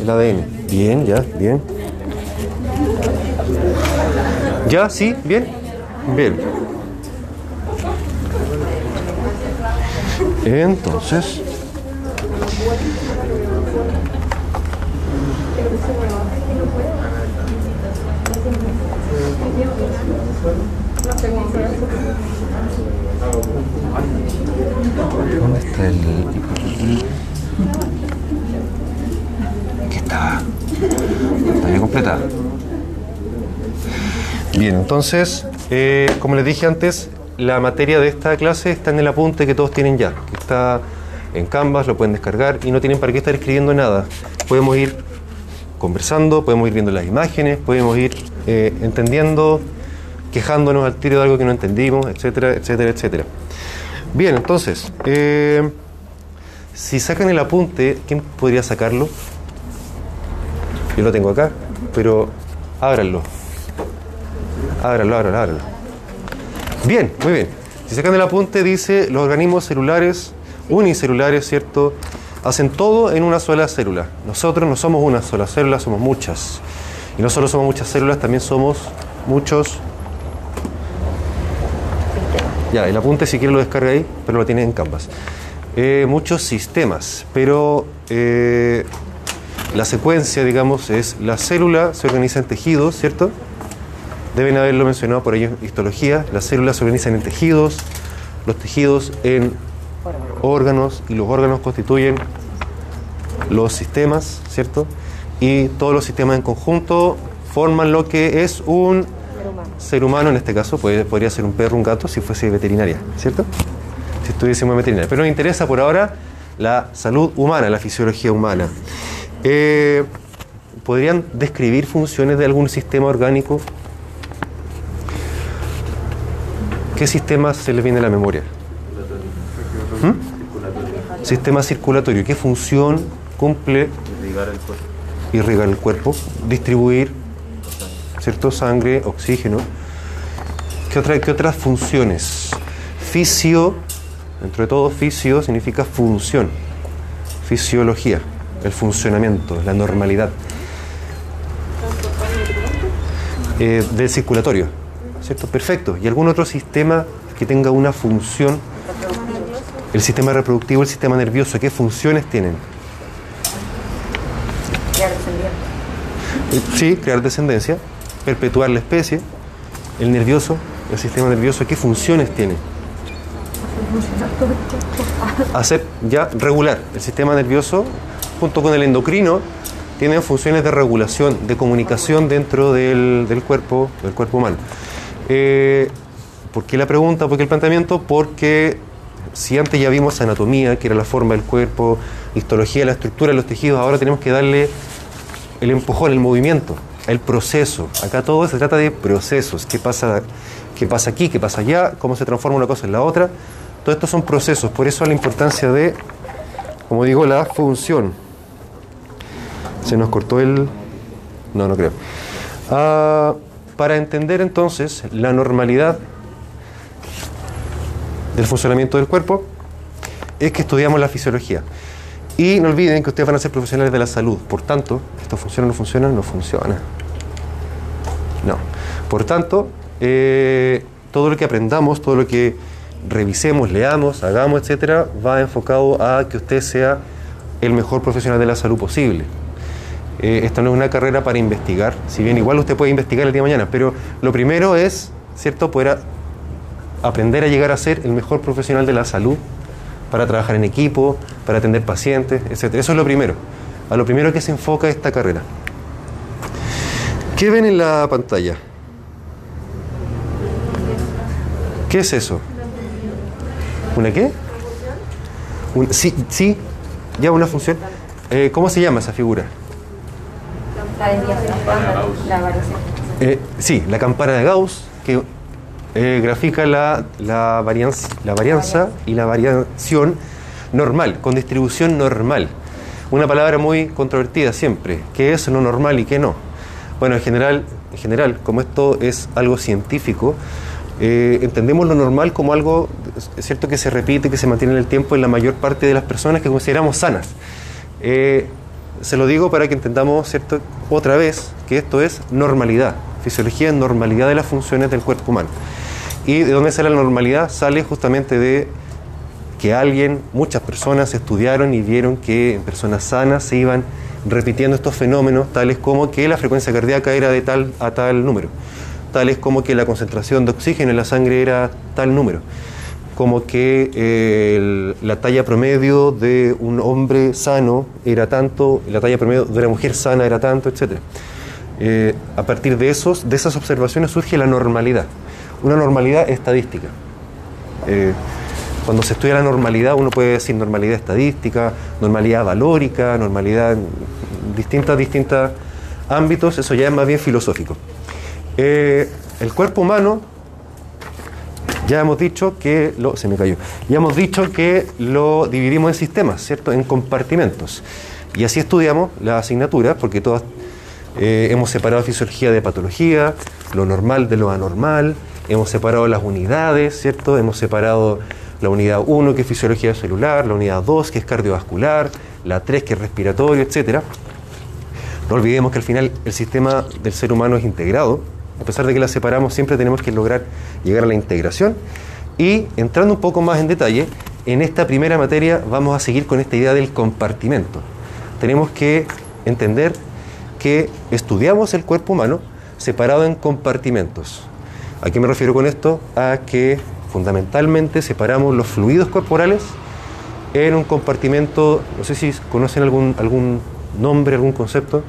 El 0.00 0.10
ADN. 0.10 0.44
Bien, 0.70 1.06
ya, 1.06 1.24
bien. 1.38 1.60
¿Ya? 4.68 4.88
¿Sí? 4.90 5.14
¿Bien? 5.24 5.46
Bien. 6.16 6.36
Entonces... 10.44 11.40
¿Dónde 25.38 25.58
está 25.58 25.86
el...? 25.86 25.98
Aquí 29.86 29.96
está. 29.96 30.42
Está 31.54 31.68
bien 31.68 31.80
completada. 31.80 32.18
Bien, 34.58 34.74
entonces, 34.74 35.46
eh, 35.70 36.10
como 36.18 36.34
les 36.34 36.44
dije 36.44 36.66
antes, 36.66 37.10
la 37.36 37.60
materia 37.60 38.00
de 38.00 38.08
esta 38.08 38.36
clase 38.36 38.72
está 38.72 38.90
en 38.90 38.98
el 38.98 39.06
apunte 39.06 39.46
que 39.46 39.54
todos 39.54 39.70
tienen 39.70 39.98
ya. 39.98 40.14
Está 40.32 40.80
en 41.32 41.46
Canvas, 41.46 41.86
lo 41.86 41.96
pueden 41.96 42.12
descargar 42.12 42.58
y 42.64 42.72
no 42.72 42.80
tienen 42.80 42.98
para 42.98 43.12
qué 43.12 43.18
estar 43.18 43.34
escribiendo 43.34 43.72
nada. 43.72 44.06
Podemos 44.48 44.76
ir 44.76 44.96
conversando, 45.78 46.44
podemos 46.44 46.66
ir 46.66 46.74
viendo 46.74 46.90
las 46.90 47.06
imágenes, 47.06 47.58
podemos 47.58 47.96
ir 47.96 48.16
eh, 48.46 48.72
entendiendo, 48.82 49.60
quejándonos 50.32 50.84
al 50.84 50.96
tiro 50.96 51.16
de 51.16 51.22
algo 51.24 51.38
que 51.38 51.44
no 51.44 51.50
entendimos, 51.50 52.06
etcétera, 52.06 52.54
etcétera, 52.54 52.90
etcétera. 52.90 53.24
Bien, 54.14 54.36
entonces, 54.36 54.92
eh, 55.04 55.70
si 56.74 57.00
sacan 57.00 57.28
el 57.28 57.38
apunte, 57.38 57.98
¿quién 58.06 58.20
podría 58.20 58.62
sacarlo? 58.62 59.08
Yo 60.96 61.02
lo 61.02 61.12
tengo 61.12 61.30
acá, 61.30 61.50
pero 61.94 62.28
ábranlo. 62.80 63.22
Ábranlo, 64.82 65.16
ábranlo, 65.16 65.38
ábranlo. 65.38 65.60
Bien, 66.84 67.12
muy 67.22 67.32
bien. 67.32 67.48
Si 67.86 67.94
sacan 67.94 68.14
el 68.14 68.20
apunte, 68.20 68.62
dice 68.62 69.08
los 69.10 69.22
organismos 69.22 69.64
celulares, 69.64 70.32
unicelulares, 70.68 71.46
¿cierto? 71.46 71.94
Hacen 72.44 72.70
todo 72.70 73.12
en 73.12 73.24
una 73.24 73.40
sola 73.40 73.66
célula. 73.68 74.06
Nosotros 74.26 74.68
no 74.68 74.76
somos 74.76 75.02
una 75.02 75.22
sola 75.22 75.46
célula, 75.46 75.80
somos 75.80 76.00
muchas. 76.00 76.60
Y 77.18 77.22
no 77.22 77.30
solo 77.30 77.48
somos 77.48 77.66
muchas 77.66 77.88
células, 77.88 78.18
también 78.18 78.40
somos 78.40 78.78
muchos. 79.26 79.78
Ya, 82.72 82.86
el 82.86 82.96
apunte 82.96 83.26
si 83.26 83.38
quiere 83.38 83.52
lo 83.52 83.60
descarga 83.60 83.90
ahí, 83.90 84.04
pero 84.26 84.38
lo 84.38 84.44
tiene 84.44 84.62
en 84.62 84.72
Canvas. 84.72 85.08
Eh, 85.76 86.04
muchos 86.06 86.42
sistemas, 86.42 87.24
pero 87.32 87.86
eh, 88.10 88.84
la 89.74 89.86
secuencia, 89.86 90.44
digamos, 90.44 90.90
es 90.90 91.16
la 91.20 91.38
célula 91.38 91.94
se 91.94 92.06
organiza 92.08 92.40
en 92.40 92.44
tejidos, 92.44 92.96
¿cierto? 92.96 93.30
Deben 94.36 94.56
haberlo 94.58 94.84
mencionado 94.84 95.22
por 95.22 95.34
ahí 95.34 95.44
en 95.44 95.56
histología. 95.62 96.26
Las 96.32 96.44
células 96.44 96.76
se 96.76 96.84
organizan 96.84 97.14
en 97.14 97.22
tejidos, 97.22 97.78
los 98.46 98.56
tejidos 98.56 99.12
en 99.24 99.52
órganos 100.42 101.02
y 101.08 101.14
los 101.14 101.28
órganos 101.28 101.60
constituyen 101.60 102.16
los 103.48 103.72
sistemas, 103.72 104.42
¿cierto? 104.50 104.86
Y 105.40 105.68
todos 105.68 105.94
los 105.94 106.04
sistemas 106.04 106.36
en 106.36 106.42
conjunto 106.42 107.16
forman 107.54 107.92
lo 107.92 108.08
que 108.08 108.42
es 108.44 108.62
un 108.66 109.06
ser 109.78 110.04
humano, 110.04 110.30
en 110.30 110.36
este 110.36 110.52
caso, 110.54 110.76
puede- 110.78 111.04
podría 111.04 111.30
ser 111.30 111.44
un 111.44 111.52
perro, 111.52 111.76
un 111.76 111.82
gato, 111.82 112.08
si 112.08 112.20
fuese 112.20 112.50
veterinaria, 112.50 112.96
¿cierto? 113.16 113.44
Si 114.24 114.32
estuviésemos 114.32 114.72
en 114.74 114.76
veterinaria. 114.78 115.08
Pero 115.08 115.22
nos 115.22 115.28
interesa 115.28 115.66
por 115.66 115.80
ahora 115.80 116.14
la 116.58 116.88
salud 116.92 117.30
humana, 117.36 117.70
la 117.70 117.78
fisiología 117.78 118.32
humana. 118.32 118.68
Eh, 119.44 120.04
¿Podrían 120.84 121.24
describir 121.34 121.86
funciones 121.86 122.38
de 122.38 122.44
algún 122.46 122.68
sistema 122.68 123.06
orgánico? 123.06 123.60
¿Qué 126.96 127.06
sistema 127.06 127.54
se 127.54 127.72
les 127.72 127.82
viene 127.84 127.98
a 127.98 128.02
la 128.02 128.10
memoria? 128.10 128.42
¿Mm? 130.02 131.24
Sistema 131.24 131.62
circulatorio. 131.62 132.24
¿Qué 132.24 132.34
función 132.34 133.00
cumple 133.36 133.88
Irrigar 134.22 134.48
el 134.48 134.58
cuerpo. 134.58 134.84
irrigar 135.32 135.68
el 135.68 135.76
cuerpo? 135.76 136.16
Distribuir, 136.48 137.12
¿cierto? 138.28 138.50
Sangre, 138.50 139.00
oxígeno. 139.06 139.56
¿Qué, 140.92 140.98
otra- 140.98 141.18
qué 141.18 141.30
otras 141.30 141.56
funciones? 141.56 142.50
Fisio, 143.10 143.76
dentro 144.42 144.64
de 144.64 144.68
todo, 144.68 144.90
fisio 144.90 145.40
significa 145.42 145.82
función. 145.82 146.50
Fisiología, 147.48 148.20
el 148.64 148.70
funcionamiento, 148.70 149.62
la 149.64 149.72
normalidad. 149.72 150.28
Eh, 153.58 153.82
del 153.92 154.10
circulatorio, 154.10 154.66
¿cierto? 155.22 155.46
Perfecto. 155.46 155.96
¿Y 155.96 156.06
algún 156.06 156.28
otro 156.28 156.44
sistema 156.44 157.06
que 157.38 157.46
tenga 157.46 157.70
una 157.70 157.94
función? 157.94 158.58
El 159.94 160.02
sistema 160.02 160.34
reproductivo, 160.34 160.82
el 160.82 160.88
sistema 160.88 161.16
nervioso, 161.16 161.58
¿qué 161.58 161.70
funciones 161.70 162.28
tienen? 162.28 162.52
Eh, 166.52 166.60
Sí, 166.76 166.96
crear 166.96 167.20
descendencia, 167.22 167.76
perpetuar 168.24 168.70
la 168.70 168.78
especie, 168.78 169.20
el 170.00 170.12
nervioso, 170.12 170.56
el 170.92 170.98
sistema 170.98 171.28
nervioso, 171.28 171.66
¿qué 171.66 171.76
funciones 171.76 172.30
tiene? 172.34 172.54
Hacer 175.54 175.84
ya 176.08 176.28
regular. 176.34 176.80
El 176.94 177.00
sistema 177.00 177.34
nervioso, 177.34 177.84
junto 178.40 178.62
con 178.62 178.74
el 178.74 178.82
endocrino, 178.82 179.40
tienen 179.98 180.22
funciones 180.22 180.62
de 180.62 180.70
regulación, 180.70 181.46
de 181.46 181.56
comunicación 181.56 182.28
dentro 182.28 182.72
del, 182.72 183.26
del 183.28 183.42
cuerpo, 183.42 183.90
del 184.02 184.12
cuerpo 184.12 184.38
humano. 184.38 184.56
Eh, 185.28 185.90
¿Por 186.52 186.64
qué 186.64 186.78
la 186.78 186.86
pregunta? 186.86 187.28
¿Por 187.28 187.36
qué 187.36 187.42
el 187.42 187.48
planteamiento? 187.48 188.02
Porque 188.02 188.78
si 189.32 189.58
antes 189.58 189.80
ya 189.80 189.90
vimos 189.90 190.20
anatomía, 190.20 190.78
que 190.78 190.86
era 190.86 190.96
la 190.96 191.04
forma 191.04 191.34
del 191.34 191.44
cuerpo, 191.44 191.98
histología, 192.34 192.84
la 192.84 192.92
estructura 192.92 193.32
de 193.32 193.36
los 193.36 193.46
tejidos, 193.46 193.78
ahora 193.80 193.98
tenemos 193.98 194.20
que 194.20 194.30
darle 194.30 194.68
el 195.60 195.70
empujón, 195.70 196.12
el 196.12 196.20
movimiento, 196.20 196.76
el 197.08 197.18
proceso. 197.18 197.88
Acá 198.04 198.22
todo 198.22 198.46
se 198.46 198.58
trata 198.58 198.76
de 198.76 198.90
procesos. 198.90 199.66
¿Qué 199.66 199.78
pasa, 199.78 200.22
qué 200.78 200.86
pasa 200.86 201.10
aquí? 201.10 201.28
¿Qué 201.28 201.40
pasa 201.40 201.62
allá? 201.62 201.92
¿Cómo 201.98 202.14
se 202.14 202.24
transforma 202.24 202.56
una 202.56 202.66
cosa 202.66 202.86
en 202.86 202.92
la 202.92 203.02
otra? 203.02 203.30
Todo 203.84 203.94
esto 203.94 204.06
son 204.06 204.22
procesos. 204.22 204.70
Por 204.70 204.86
eso 204.86 205.04
la 205.06 205.14
importancia 205.14 205.72
de, 205.72 205.94
como 206.88 207.04
digo, 207.04 207.26
la 207.26 207.46
función. 207.46 208.12
Se 209.84 209.96
nos 209.96 210.10
cortó 210.10 210.38
el... 210.38 210.68
No, 211.54 211.66
no 211.66 211.76
creo. 211.76 211.92
Ah, 212.70 213.34
para 213.76 213.96
entender 213.96 214.42
entonces 214.42 215.04
la 215.10 215.32
normalidad 215.32 215.98
del 218.36 218.46
funcionamiento 218.46 218.98
del 218.98 219.06
cuerpo, 219.06 219.44
es 220.38 220.52
que 220.52 220.62
estudiamos 220.62 221.00
la 221.00 221.08
fisiología. 221.08 221.62
Y 222.38 222.60
no 222.60 222.68
olviden 222.68 223.02
que 223.02 223.10
ustedes 223.10 223.26
van 223.26 223.36
a 223.36 223.38
ser 223.38 223.50
profesionales 223.50 223.92
de 223.92 223.98
la 223.98 224.06
salud. 224.06 224.38
Por 224.38 224.62
tanto, 224.62 225.00
¿esto 225.20 225.36
funciona 225.36 225.66
o 225.66 225.68
no 225.68 225.74
funciona? 225.74 226.08
No 226.08 226.22
funciona. 226.22 226.78
No. 228.46 228.56
Por 229.10 229.24
tanto, 229.24 229.68
eh, 230.00 230.84
todo 231.10 231.28
lo 231.30 231.36
que 231.36 231.44
aprendamos, 231.44 232.00
todo 232.00 232.14
lo 232.14 232.26
que 232.26 232.56
revisemos, 233.08 233.70
leamos, 233.72 234.22
hagamos, 234.22 234.60
etcétera, 234.62 235.06
va 235.26 235.40
enfocado 235.40 236.00
a 236.00 236.28
que 236.28 236.36
usted 236.36 236.60
sea 236.60 236.98
el 237.60 237.72
mejor 237.72 238.02
profesional 238.02 238.38
de 238.38 238.46
la 238.46 238.54
salud 238.54 238.78
posible. 238.78 239.24
Eh, 240.20 240.42
esta 240.44 240.62
no 240.62 240.70
es 240.70 240.76
una 240.76 240.90
carrera 240.90 241.22
para 241.24 241.38
investigar, 241.38 241.94
si 242.08 242.22
bien 242.24 242.38
igual 242.38 242.58
usted 242.58 242.76
puede 242.76 242.90
investigar 242.90 243.26
el 243.26 243.32
día 243.32 243.42
de 243.42 243.48
mañana, 243.48 243.68
pero 243.70 243.94
lo 244.20 244.32
primero 244.32 244.74
es, 244.74 245.10
¿cierto?, 245.36 245.70
poder 245.70 245.88
a- 245.88 245.98
aprender 247.06 247.44
a 247.44 247.46
llegar 247.48 247.70
a 247.70 247.76
ser 247.76 248.00
el 248.04 248.12
mejor 248.12 248.40
profesional 248.40 248.84
de 248.84 248.92
la 248.92 249.04
salud 249.04 249.36
para 250.10 250.26
trabajar 250.26 250.56
en 250.56 250.64
equipo, 250.64 251.16
para 251.46 251.58
atender 251.58 251.82
pacientes, 251.82 252.42
etc. 252.50 252.74
Eso 252.74 252.92
es 252.92 252.96
lo 252.96 253.04
primero. 253.04 253.34
A 253.90 253.96
lo 253.96 254.04
primero 254.04 254.32
que 254.32 254.40
se 254.40 254.50
enfoca 254.52 254.88
esta 254.88 255.12
carrera. 255.12 255.42
¿Qué 257.36 257.50
ven 257.50 257.64
en 257.64 257.78
la 257.78 258.06
pantalla? 258.10 258.56
¿Qué 261.88 262.00
es 262.00 262.12
eso? 262.12 262.40
¿Una 263.96 264.12
qué? 264.12 264.30
Un- 265.74 265.92
sí, 265.92 266.14
sí, 266.28 266.56
ya 267.20 267.30
una 267.32 267.46
función. 267.46 267.76
Eh, 268.30 268.50
¿Cómo 268.52 268.68
se 268.68 268.80
llama 268.80 269.00
esa 269.00 269.12
figura? 269.12 269.44
La 270.98 271.08
desviación, 271.12 271.54
variación. 271.66 272.78
Eh, 273.20 273.38
sí, 273.58 273.82
la 273.88 273.98
campana 273.98 274.32
de 274.34 274.44
Gauss, 274.44 274.84
que 275.06 275.22
eh, 276.00 276.20
grafica 276.22 276.64
la, 276.64 277.06
la, 277.18 277.60
varianza, 277.60 278.08
la 278.24 278.32
varianza 278.34 278.90
y 279.04 279.14
la 279.14 279.26
variación 279.26 280.14
normal, 280.72 281.18
con 281.20 281.34
distribución 281.34 281.98
normal. 281.98 282.48
Una 283.10 283.26
palabra 283.26 283.58
muy 283.58 283.88
controvertida 283.88 284.52
siempre. 284.52 285.00
¿Qué 285.12 285.32
es 285.32 285.48
lo 285.48 285.60
normal 285.60 285.98
y 285.98 286.04
qué 286.04 286.20
no? 286.20 286.36
Bueno, 287.00 287.16
en 287.16 287.20
general, 287.20 287.64
en 287.90 287.98
general 287.98 288.38
como 288.44 288.60
esto 288.60 288.96
es 289.00 289.28
algo 289.34 289.58
científico, 289.58 290.36
eh, 291.00 291.40
entendemos 291.42 291.88
lo 291.88 291.96
normal 291.96 292.32
como 292.32 292.52
algo, 292.52 292.88
cierto 293.40 293.66
que 293.66 293.76
se 293.76 293.90
repite, 293.90 294.30
que 294.30 294.36
se 294.36 294.46
mantiene 294.46 294.74
en 294.74 294.78
el 294.78 294.86
tiempo 294.86 295.16
en 295.16 295.22
la 295.22 295.28
mayor 295.28 295.54
parte 295.54 295.86
de 295.86 295.94
las 295.94 296.04
personas 296.04 296.42
que 296.42 296.48
consideramos 296.48 296.96
sanas. 296.96 297.30
Eh, 298.02 298.46
se 299.00 299.16
lo 299.16 299.26
digo 299.26 299.50
para 299.50 299.66
que 299.66 299.74
entendamos, 299.74 300.28
¿cierto? 300.28 300.60
Otra 300.90 301.16
vez, 301.16 301.50
que 301.68 301.78
esto 301.78 302.02
es 302.02 302.20
normalidad. 302.30 302.94
Fisiología 303.24 303.72
normalidad 303.72 304.28
de 304.28 304.36
las 304.36 304.46
funciones 304.46 304.92
del 304.92 305.00
cuerpo 305.00 305.32
humano. 305.32 305.48
¿Y 306.28 306.40
de 306.40 306.52
dónde 306.52 306.70
sale 306.72 306.90
la 306.90 306.96
normalidad? 306.96 307.50
Sale 307.50 307.82
justamente 307.82 308.38
de 308.38 308.68
que 309.58 309.72
alguien, 309.72 310.20
muchas 310.34 310.60
personas 310.60 311.14
estudiaron 311.14 311.72
y 311.72 311.80
vieron 311.80 312.18
que 312.18 312.56
en 312.56 312.60
personas 312.60 313.02
sanas 313.02 313.42
se 313.42 313.56
iban 313.56 313.82
repitiendo 314.28 314.74
estos 314.76 314.94
fenómenos, 314.94 315.50
tales 315.54 315.78
como 315.78 316.10
que 316.10 316.28
la 316.28 316.36
frecuencia 316.36 316.70
cardíaca 316.70 317.14
era 317.14 317.30
de 317.30 317.40
tal 317.40 317.72
a 317.80 317.92
tal 317.92 318.26
número, 318.26 318.50
tales 319.10 319.38
como 319.38 319.64
que 319.64 319.74
la 319.74 319.86
concentración 319.86 320.44
de 320.44 320.50
oxígeno 320.50 320.90
en 320.90 320.98
la 320.98 321.06
sangre 321.06 321.40
era 321.40 321.70
tal 321.96 322.14
número, 322.14 322.40
como 323.14 323.46
que 323.46 323.90
eh, 323.94 324.94
la 325.00 325.22
talla 325.22 325.46
promedio 325.46 326.10
de 326.12 326.54
un 326.60 326.78
hombre 326.78 327.32
sano 327.32 327.86
era 328.04 328.28
tanto, 328.28 328.82
la 328.86 329.00
talla 329.00 329.16
promedio 329.16 329.46
de 329.46 329.58
una 329.60 329.68
mujer 329.68 329.94
sana 329.94 330.26
era 330.26 330.38
tanto, 330.38 330.68
etc. 330.68 330.98
Eh, 331.80 332.14
a 332.36 332.42
partir 332.42 332.76
de, 332.76 332.90
esos, 332.90 333.30
de 333.30 333.36
esas 333.36 333.56
observaciones 333.56 334.10
surge 334.10 334.36
la 334.36 334.46
normalidad, 334.46 335.06
una 335.62 335.76
normalidad 335.76 336.28
estadística. 336.28 336.88
Eh, 337.86 338.12
cuando 338.84 339.02
se 339.02 339.12
estudia 339.12 339.34
la 339.34 339.42
normalidad, 339.42 339.94
uno 339.94 340.10
puede 340.10 340.32
decir 340.32 340.54
normalidad 340.54 340.94
estadística, 340.94 341.72
normalidad 342.00 342.44
valórica, 342.44 343.18
normalidad 343.18 343.72
en 343.72 343.86
distintos 344.56 344.96
distintos 344.96 345.50
ámbitos, 346.08 346.58
eso 346.58 346.74
ya 346.74 346.88
es 346.88 346.92
más 346.92 347.06
bien 347.06 347.18
filosófico. 347.18 347.76
Eh, 348.56 349.08
el 349.40 349.52
cuerpo 349.52 349.82
humano, 349.82 350.20
ya 351.86 352.00
hemos 352.00 352.18
dicho 352.18 352.58
que 352.58 352.94
lo, 352.98 353.16
se 353.16 353.28
me 353.28 353.36
cayó, 353.36 353.56
ya 353.88 353.96
hemos 353.96 354.16
dicho 354.16 354.50
que 354.50 354.86
lo 354.98 355.46
dividimos 355.46 355.90
en 355.90 355.94
sistemas, 355.94 356.42
¿cierto? 356.42 356.72
En 356.72 356.82
compartimentos. 356.82 357.82
Y 358.34 358.44
así 358.44 358.60
estudiamos 358.60 359.10
la 359.22 359.38
asignatura, 359.38 359.96
porque 359.96 360.20
todas 360.20 360.42
eh, 361.18 361.48
hemos 361.50 361.70
separado 361.70 362.02
fisiología 362.02 362.50
de 362.52 362.62
patología, 362.62 363.34
lo 363.74 363.84
normal 363.84 364.28
de 364.28 364.36
lo 364.36 364.50
anormal, 364.50 365.14
hemos 365.48 365.70
separado 365.70 366.06
las 366.08 366.22
unidades, 366.22 367.00
¿cierto? 367.00 367.38
Hemos 367.38 367.58
separado 367.58 368.20
la 368.60 368.68
unidad 368.68 369.02
1, 369.06 369.34
que 369.34 369.42
es 369.42 369.46
fisiología 369.46 369.94
celular, 369.94 370.46
la 370.46 370.54
unidad 370.54 370.82
2, 370.82 371.10
que 371.10 371.18
es 371.18 371.24
cardiovascular, 371.24 372.10
la 372.44 372.60
3, 372.60 372.82
que 372.82 372.94
es 372.94 372.98
respiratorio, 372.98 373.62
etcétera. 373.62 374.02
No 375.28 375.36
olvidemos 375.36 375.72
que 375.72 375.78
al 375.78 375.84
final 375.84 376.10
el 376.24 376.32
sistema 376.32 376.84
del 377.02 377.12
ser 377.12 377.32
humano 377.32 377.56
es 377.56 377.64
integrado. 377.64 378.20
A 378.60 378.64
pesar 378.64 378.86
de 378.86 378.94
que 378.94 379.00
la 379.00 379.08
separamos, 379.08 379.54
siempre 379.54 379.76
tenemos 379.76 380.02
que 380.02 380.10
lograr 380.10 380.44
llegar 380.84 381.04
a 381.04 381.06
la 381.06 381.14
integración. 381.14 381.76
Y 382.38 382.66
entrando 382.76 383.14
un 383.14 383.20
poco 383.20 383.40
más 383.40 383.58
en 383.60 383.68
detalle, 383.68 384.06
en 384.46 384.62
esta 384.62 384.86
primera 384.86 385.18
materia 385.18 385.62
vamos 385.70 385.94
a 385.94 385.98
seguir 385.98 386.26
con 386.26 386.40
esta 386.40 386.56
idea 386.56 386.74
del 386.74 386.92
compartimento. 386.92 387.80
Tenemos 388.40 388.70
que 388.70 389.06
entender 389.44 389.92
que 390.58 390.88
estudiamos 391.10 391.74
el 391.74 391.84
cuerpo 391.84 392.14
humano 392.14 392.40
separado 392.78 393.24
en 393.24 393.34
compartimentos. 393.34 394.42
¿A 395.00 395.10
qué 395.10 395.20
me 395.20 395.28
refiero 395.28 395.54
con 395.54 395.66
esto? 395.66 396.00
A 396.16 396.40
que 396.44 396.80
fundamentalmente 397.12 398.02
separamos 398.02 398.54
los 398.54 398.66
fluidos 398.66 399.08
corporales 399.08 399.62
en 400.54 400.74
un 400.74 400.82
compartimento, 400.82 401.82
no 401.96 402.04
sé 402.04 402.16
si 402.16 402.32
conocen 402.50 402.82
algún, 402.82 403.14
algún 403.18 403.60
nombre, 404.00 404.34
algún 404.34 404.52
concepto, 404.52 405.04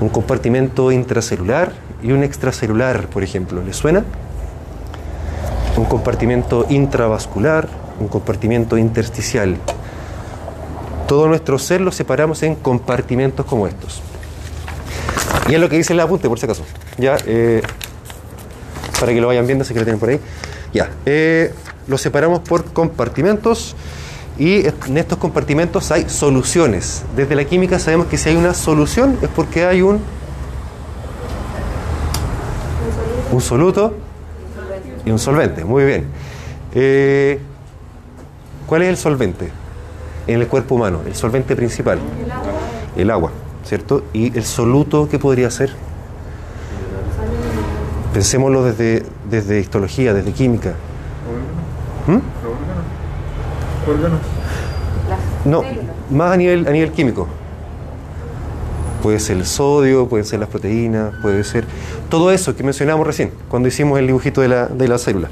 un 0.00 0.08
compartimento 0.08 0.90
intracelular 0.90 1.72
y 2.02 2.12
un 2.12 2.22
extracelular, 2.22 3.08
por 3.08 3.22
ejemplo. 3.22 3.62
¿Les 3.62 3.76
suena? 3.76 4.04
Un 5.76 5.84
compartimento 5.84 6.64
intravascular, 6.70 7.68
un 8.00 8.08
compartimento 8.08 8.78
intersticial. 8.78 9.56
Todo 11.06 11.28
nuestro 11.28 11.58
ser 11.58 11.82
lo 11.82 11.92
separamos 11.92 12.42
en 12.42 12.54
compartimentos 12.54 13.44
como 13.44 13.66
estos. 13.66 14.00
Y 15.48 15.54
es 15.54 15.60
lo 15.60 15.68
que 15.68 15.76
dice 15.76 15.92
el 15.92 16.00
apunte, 16.00 16.28
por 16.28 16.38
si 16.38 16.46
acaso. 16.46 16.64
Ya, 16.96 17.16
eh, 17.26 17.60
para 19.02 19.12
que 19.12 19.20
lo 19.20 19.26
vayan 19.26 19.48
viendo, 19.48 19.64
si 19.64 19.74
que 19.74 19.80
lo 19.80 19.84
tienen 19.84 19.98
por 19.98 20.10
ahí. 20.10 20.20
Ya, 20.72 20.88
eh, 21.06 21.52
lo 21.88 21.98
separamos 21.98 22.38
por 22.38 22.72
compartimentos 22.72 23.74
Y 24.38 24.64
en 24.64 24.96
estos 24.96 25.18
compartimentos 25.18 25.90
hay 25.90 26.08
soluciones. 26.08 27.02
Desde 27.16 27.34
la 27.34 27.44
química 27.44 27.80
sabemos 27.80 28.06
que 28.06 28.16
si 28.16 28.28
hay 28.28 28.36
una 28.36 28.54
solución 28.54 29.18
es 29.20 29.28
porque 29.28 29.66
hay 29.66 29.82
un, 29.82 30.00
un 33.32 33.40
soluto 33.40 33.96
y 35.04 35.10
un 35.10 35.18
solvente. 35.18 35.64
Muy 35.64 35.84
bien. 35.84 36.06
Eh, 36.72 37.40
¿Cuál 38.68 38.82
es 38.82 38.88
el 38.88 38.96
solvente 38.96 39.50
en 40.28 40.40
el 40.40 40.46
cuerpo 40.46 40.76
humano? 40.76 41.00
El 41.04 41.16
solvente 41.16 41.56
principal. 41.56 41.98
El 42.96 43.10
agua, 43.10 43.32
¿cierto? 43.64 44.04
¿Y 44.12 44.38
el 44.38 44.44
soluto 44.44 45.08
qué 45.10 45.18
podría 45.18 45.50
ser? 45.50 45.74
Pensémoslo 48.12 48.64
desde, 48.64 49.04
desde 49.30 49.60
histología, 49.60 50.12
desde 50.12 50.32
química. 50.32 50.74
¿Mm? 52.06 52.18
Órganos. 53.90 54.18
No, 55.44 55.62
más 56.10 56.32
a 56.32 56.36
nivel, 56.36 56.66
a 56.68 56.70
nivel 56.70 56.92
químico. 56.92 57.26
Puede 59.02 59.18
ser 59.18 59.38
el 59.38 59.46
sodio, 59.46 60.06
pueden 60.08 60.24
ser 60.24 60.38
las 60.40 60.48
proteínas, 60.48 61.12
puede 61.22 61.42
ser 61.42 61.64
todo 62.08 62.30
eso 62.30 62.54
que 62.54 62.62
mencionamos 62.62 63.04
recién, 63.06 63.32
cuando 63.48 63.68
hicimos 63.68 63.98
el 63.98 64.06
dibujito 64.06 64.40
de 64.40 64.48
la, 64.48 64.66
de 64.66 64.86
la 64.88 64.98
célula. 64.98 65.28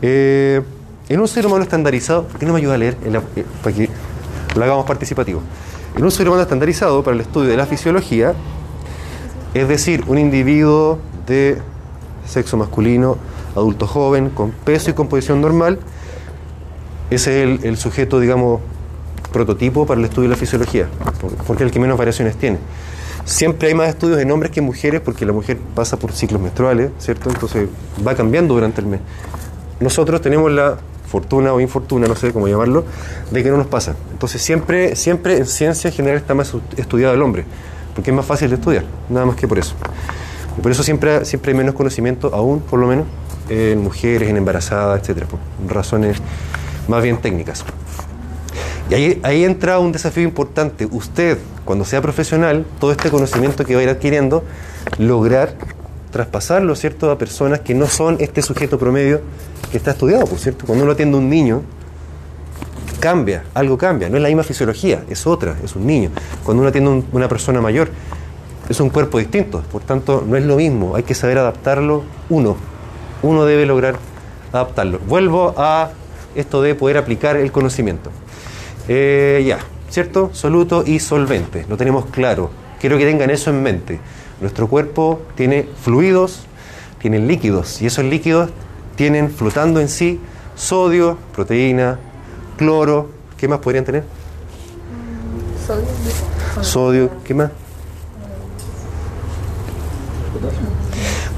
Eh, 0.00 0.62
en 1.08 1.20
un 1.20 1.28
ser 1.28 1.46
humano 1.46 1.62
estandarizado, 1.64 2.24
¿por 2.24 2.38
qué 2.38 2.46
no 2.46 2.52
me 2.54 2.60
ayuda 2.60 2.74
a 2.74 2.78
leer 2.78 2.96
en 3.04 3.12
la- 3.14 3.22
eh, 3.36 3.44
para 3.62 3.76
que 3.76 3.90
lo 4.56 4.64
hagamos 4.64 4.86
participativo? 4.86 5.42
En 5.96 6.04
un 6.04 6.10
ser 6.10 6.28
humano 6.28 6.42
estandarizado 6.42 7.02
para 7.02 7.14
el 7.14 7.20
estudio 7.20 7.50
de 7.50 7.56
la 7.58 7.66
fisiología, 7.66 8.32
es 9.52 9.68
decir, 9.68 10.04
un 10.06 10.16
individuo 10.18 10.98
de 11.26 11.58
sexo 12.28 12.56
masculino, 12.56 13.16
adulto 13.56 13.86
joven, 13.86 14.30
con 14.30 14.50
peso 14.50 14.90
y 14.90 14.92
composición 14.94 15.40
normal, 15.40 15.78
ese 17.10 17.54
es 17.54 17.64
el, 17.64 17.76
sujeto, 17.76 18.20
digamos, 18.20 18.60
prototipo 19.32 19.86
para 19.86 19.98
el 19.98 20.04
estudio 20.04 20.28
de 20.28 20.34
la 20.34 20.38
fisiología, 20.38 20.88
por- 21.20 21.32
porque 21.46 21.62
es 21.64 21.68
el 21.68 21.72
que 21.72 21.80
menos 21.80 21.96
variaciones 21.98 22.36
tiene. 22.36 22.58
Siempre 23.24 23.68
hay 23.68 23.74
más 23.74 23.88
estudios 23.88 24.18
en 24.20 24.30
hombres 24.30 24.50
que 24.52 24.60
en 24.60 24.66
mujeres, 24.66 25.00
porque 25.00 25.26
la 25.26 25.32
mujer 25.32 25.58
pasa 25.74 25.98
por 25.98 26.12
ciclos 26.12 26.40
menstruales, 26.40 26.90
¿cierto? 26.98 27.28
Entonces 27.30 27.68
va 28.06 28.14
cambiando 28.14 28.54
durante 28.54 28.80
el 28.80 28.86
mes. 28.86 29.00
Nosotros 29.80 30.20
tenemos 30.20 30.50
la 30.50 30.78
fortuna 31.06 31.52
o 31.52 31.60
infortuna, 31.60 32.06
no 32.06 32.14
sé 32.16 32.32
cómo 32.32 32.48
llamarlo, 32.48 32.84
de 33.30 33.42
que 33.42 33.50
no 33.50 33.56
nos 33.58 33.66
pasa. 33.66 33.96
Entonces 34.12 34.42
siempre, 34.42 34.96
siempre 34.96 35.38
en 35.38 35.46
ciencia 35.46 35.88
en 35.88 35.94
general 35.94 36.18
está 36.18 36.34
más 36.34 36.52
estudiado 36.76 37.14
el 37.14 37.22
hombre, 37.22 37.44
porque 37.94 38.10
es 38.10 38.16
más 38.16 38.24
fácil 38.26 38.48
de 38.50 38.56
estudiar, 38.56 38.84
nada 39.08 39.24
más 39.26 39.36
que 39.36 39.46
por 39.48 39.58
eso. 39.58 39.74
Y 40.58 40.60
por 40.60 40.72
eso 40.72 40.82
siempre, 40.82 41.24
siempre 41.24 41.52
hay 41.52 41.56
menos 41.58 41.74
conocimiento, 41.74 42.30
aún 42.34 42.60
por 42.60 42.80
lo 42.80 42.88
menos, 42.88 43.06
en 43.48 43.80
mujeres, 43.82 44.28
en 44.28 44.36
embarazadas, 44.36 45.00
etcétera, 45.00 45.26
por 45.28 45.38
razones 45.74 46.18
más 46.88 47.02
bien 47.02 47.16
técnicas. 47.18 47.64
Y 48.90 48.94
ahí, 49.22 49.44
entra 49.44 49.78
un 49.78 49.92
desafío 49.92 50.24
importante. 50.24 50.86
Usted, 50.90 51.38
cuando 51.64 51.84
sea 51.84 52.00
profesional, 52.00 52.64
todo 52.80 52.90
este 52.90 53.10
conocimiento 53.10 53.64
que 53.64 53.74
va 53.74 53.80
a 53.80 53.84
ir 53.84 53.88
adquiriendo, 53.90 54.42
lograr 54.98 55.54
traspasarlo, 56.10 56.74
¿cierto?, 56.74 57.10
a 57.10 57.18
personas 57.18 57.60
que 57.60 57.74
no 57.74 57.86
son 57.86 58.16
este 58.18 58.40
sujeto 58.40 58.78
promedio 58.78 59.20
que 59.70 59.76
está 59.76 59.90
estudiado, 59.90 60.24
por 60.24 60.38
cierto. 60.38 60.64
Cuando 60.66 60.84
uno 60.84 60.92
atiende 60.94 61.16
a 61.16 61.20
un 61.20 61.28
niño, 61.28 61.62
cambia, 62.98 63.44
algo 63.54 63.76
cambia. 63.76 64.08
No 64.08 64.16
es 64.16 64.22
la 64.22 64.28
misma 64.28 64.42
fisiología, 64.42 65.04
es 65.10 65.26
otra, 65.26 65.56
es 65.62 65.76
un 65.76 65.86
niño. 65.86 66.10
Cuando 66.42 66.62
uno 66.62 66.70
atiende 66.70 66.90
a 66.90 66.94
un- 66.94 67.04
una 67.12 67.28
persona 67.28 67.60
mayor, 67.60 67.90
es 68.68 68.80
un 68.80 68.90
cuerpo 68.90 69.18
distinto. 69.18 69.62
Por 69.72 69.82
tanto, 69.82 70.24
no 70.26 70.36
es 70.36 70.44
lo 70.44 70.56
mismo. 70.56 70.96
Hay 70.96 71.02
que 71.02 71.14
saber 71.14 71.38
adaptarlo 71.38 72.04
uno. 72.28 72.56
Uno 73.22 73.44
debe 73.44 73.66
lograr 73.66 73.96
adaptarlo. 74.52 74.98
Vuelvo 75.00 75.54
a 75.56 75.90
esto 76.34 76.62
de 76.62 76.74
poder 76.74 76.98
aplicar 76.98 77.36
el 77.36 77.50
conocimiento. 77.52 78.10
Eh, 78.88 79.44
ya, 79.46 79.58
¿cierto? 79.90 80.30
Soluto 80.32 80.84
y 80.86 81.00
solvente. 81.00 81.66
Lo 81.68 81.76
tenemos 81.76 82.06
claro. 82.06 82.50
Quiero 82.80 82.96
que 82.98 83.04
tengan 83.04 83.30
eso 83.30 83.50
en 83.50 83.62
mente. 83.62 84.00
Nuestro 84.40 84.68
cuerpo 84.68 85.20
tiene 85.34 85.68
fluidos, 85.82 86.44
tiene 87.00 87.18
líquidos, 87.18 87.82
y 87.82 87.86
esos 87.86 88.04
líquidos 88.04 88.50
tienen 88.94 89.30
flotando 89.30 89.80
en 89.80 89.88
sí 89.88 90.20
sodio, 90.54 91.16
proteína, 91.34 91.98
cloro. 92.56 93.10
¿Qué 93.36 93.48
más 93.48 93.60
podrían 93.60 93.84
tener? 93.84 94.04
Sodio, 96.62 97.10
¿qué 97.24 97.34
más? 97.34 97.50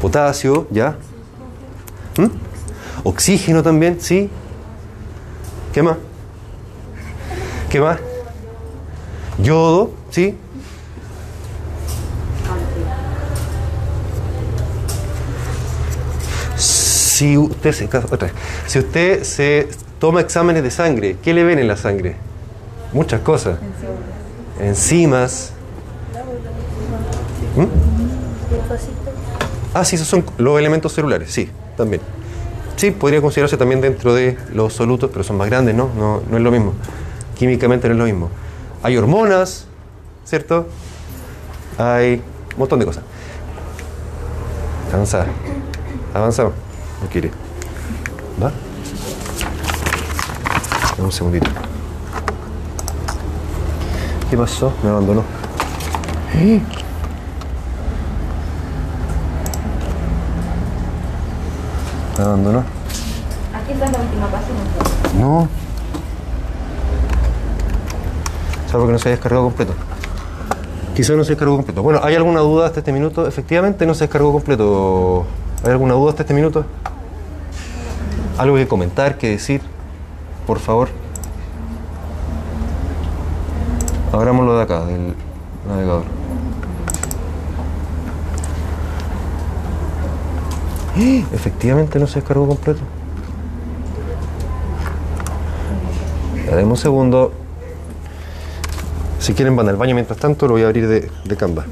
Potasio, 0.01 0.67
¿ya? 0.71 0.97
¿Mm? 2.17 2.27
Oxígeno 3.05 3.63
también, 3.63 4.01
¿sí? 4.01 4.31
¿Qué 5.73 5.83
más? 5.83 5.97
¿Qué 7.69 7.81
más? 7.81 7.99
Yodo, 9.39 9.93
¿sí? 10.11 10.37
Si 16.57 17.37
usted 17.37 17.73
se, 17.73 17.85
otra 17.85 18.31
si 18.67 18.79
usted 18.79 19.23
se 19.25 19.69
toma 19.99 20.23
exámenes 20.23 20.63
de 20.63 20.71
sangre, 20.71 21.19
¿qué 21.23 21.35
le 21.35 21.45
ven 21.45 21.59
en 21.59 21.69
la 21.69 21.77
sangre? 21.77 22.17
Muchas 22.93 23.21
cosas. 23.21 23.59
Enzimas. 24.59 25.53
¿Mm? 27.57 27.67
Ah, 29.73 29.85
sí, 29.85 29.97
esos 29.97 30.09
son 30.09 30.25
los 30.39 30.59
elementos 30.59 30.93
celulares, 30.93 31.31
sí, 31.31 31.49
también. 31.77 32.03
Sí, 32.77 32.91
podría 32.91 33.21
considerarse 33.21 33.57
también 33.57 33.81
dentro 33.81 34.15
de 34.15 34.37
los 34.53 34.73
solutos, 34.73 35.11
pero 35.13 35.23
son 35.23 35.37
más 35.37 35.49
grandes, 35.49 35.75
¿no? 35.75 35.91
No, 35.97 36.23
no 36.29 36.37
es 36.37 36.43
lo 36.43 36.51
mismo. 36.51 36.73
Químicamente 37.39 37.89
no 37.89 37.95
es 37.95 37.99
lo 37.99 38.05
mismo. 38.07 38.31
Hay 38.83 38.97
hormonas, 38.97 39.67
¿cierto? 40.25 40.67
Hay 41.79 42.23
un 42.53 42.59
montón 42.59 42.79
de 42.79 42.87
cosas. 42.87 43.05
Avanza. 44.93 45.27
Avanzamos. 46.15 46.53
No 47.03 47.09
quiere. 47.09 47.31
¿Va? 48.43 48.51
Un 50.99 51.13
segundito. 51.13 51.49
¿Qué 54.29 54.37
pasó? 54.37 54.73
Me 54.83 54.91
abandonó. 54.91 55.23
¿Eh? 56.35 56.61
Me 62.21 62.27
abandonó. 62.27 62.59
Aquí 62.59 63.73
está 63.73 63.91
la 63.91 63.99
última 63.99 64.27
página. 64.27 64.59
No. 65.19 65.49
Salvo 68.71 68.85
que 68.85 68.93
no 68.93 68.99
se 68.99 69.09
haya 69.09 69.17
descargado 69.17 69.45
completo. 69.45 69.73
Quizá 70.95 71.15
no 71.15 71.25
se 71.25 71.31
descargó 71.31 71.57
completo. 71.57 71.83
Bueno, 71.83 72.01
¿hay 72.03 72.15
alguna 72.17 72.41
duda 72.41 72.67
hasta 72.67 72.81
este 72.81 72.93
minuto? 72.93 73.27
Efectivamente 73.27 73.87
no 73.87 73.95
se 73.95 74.05
descargó 74.05 74.33
completo. 74.33 75.25
¿Hay 75.65 75.71
alguna 75.71 75.95
duda 75.95 76.11
hasta 76.11 76.25
este 76.25 76.35
minuto? 76.35 76.67
¿Algo 78.37 78.57
que 78.57 78.69
comentar, 78.69 79.17
que 79.17 79.31
decir? 79.31 79.63
Por 80.47 80.59
favor. 80.59 80.91
Abrámoslo 84.13 84.59
de 84.59 84.63
acá, 84.63 84.85
del 84.85 85.15
navegador. 85.67 86.20
Efectivamente 91.33 91.99
no 91.99 92.07
se 92.07 92.17
descargó 92.17 92.47
completo. 92.47 92.81
Deme 96.47 96.65
un 96.65 96.77
segundo. 96.77 97.33
Si 99.19 99.35
quieren 99.35 99.55
van 99.55 99.69
al 99.69 99.77
baño 99.77 99.95
mientras 99.95 100.19
tanto, 100.19 100.47
lo 100.47 100.55
voy 100.55 100.63
a 100.63 100.67
abrir 100.67 100.89
de, 100.89 101.11
de 101.25 101.37
Canva. 101.37 101.65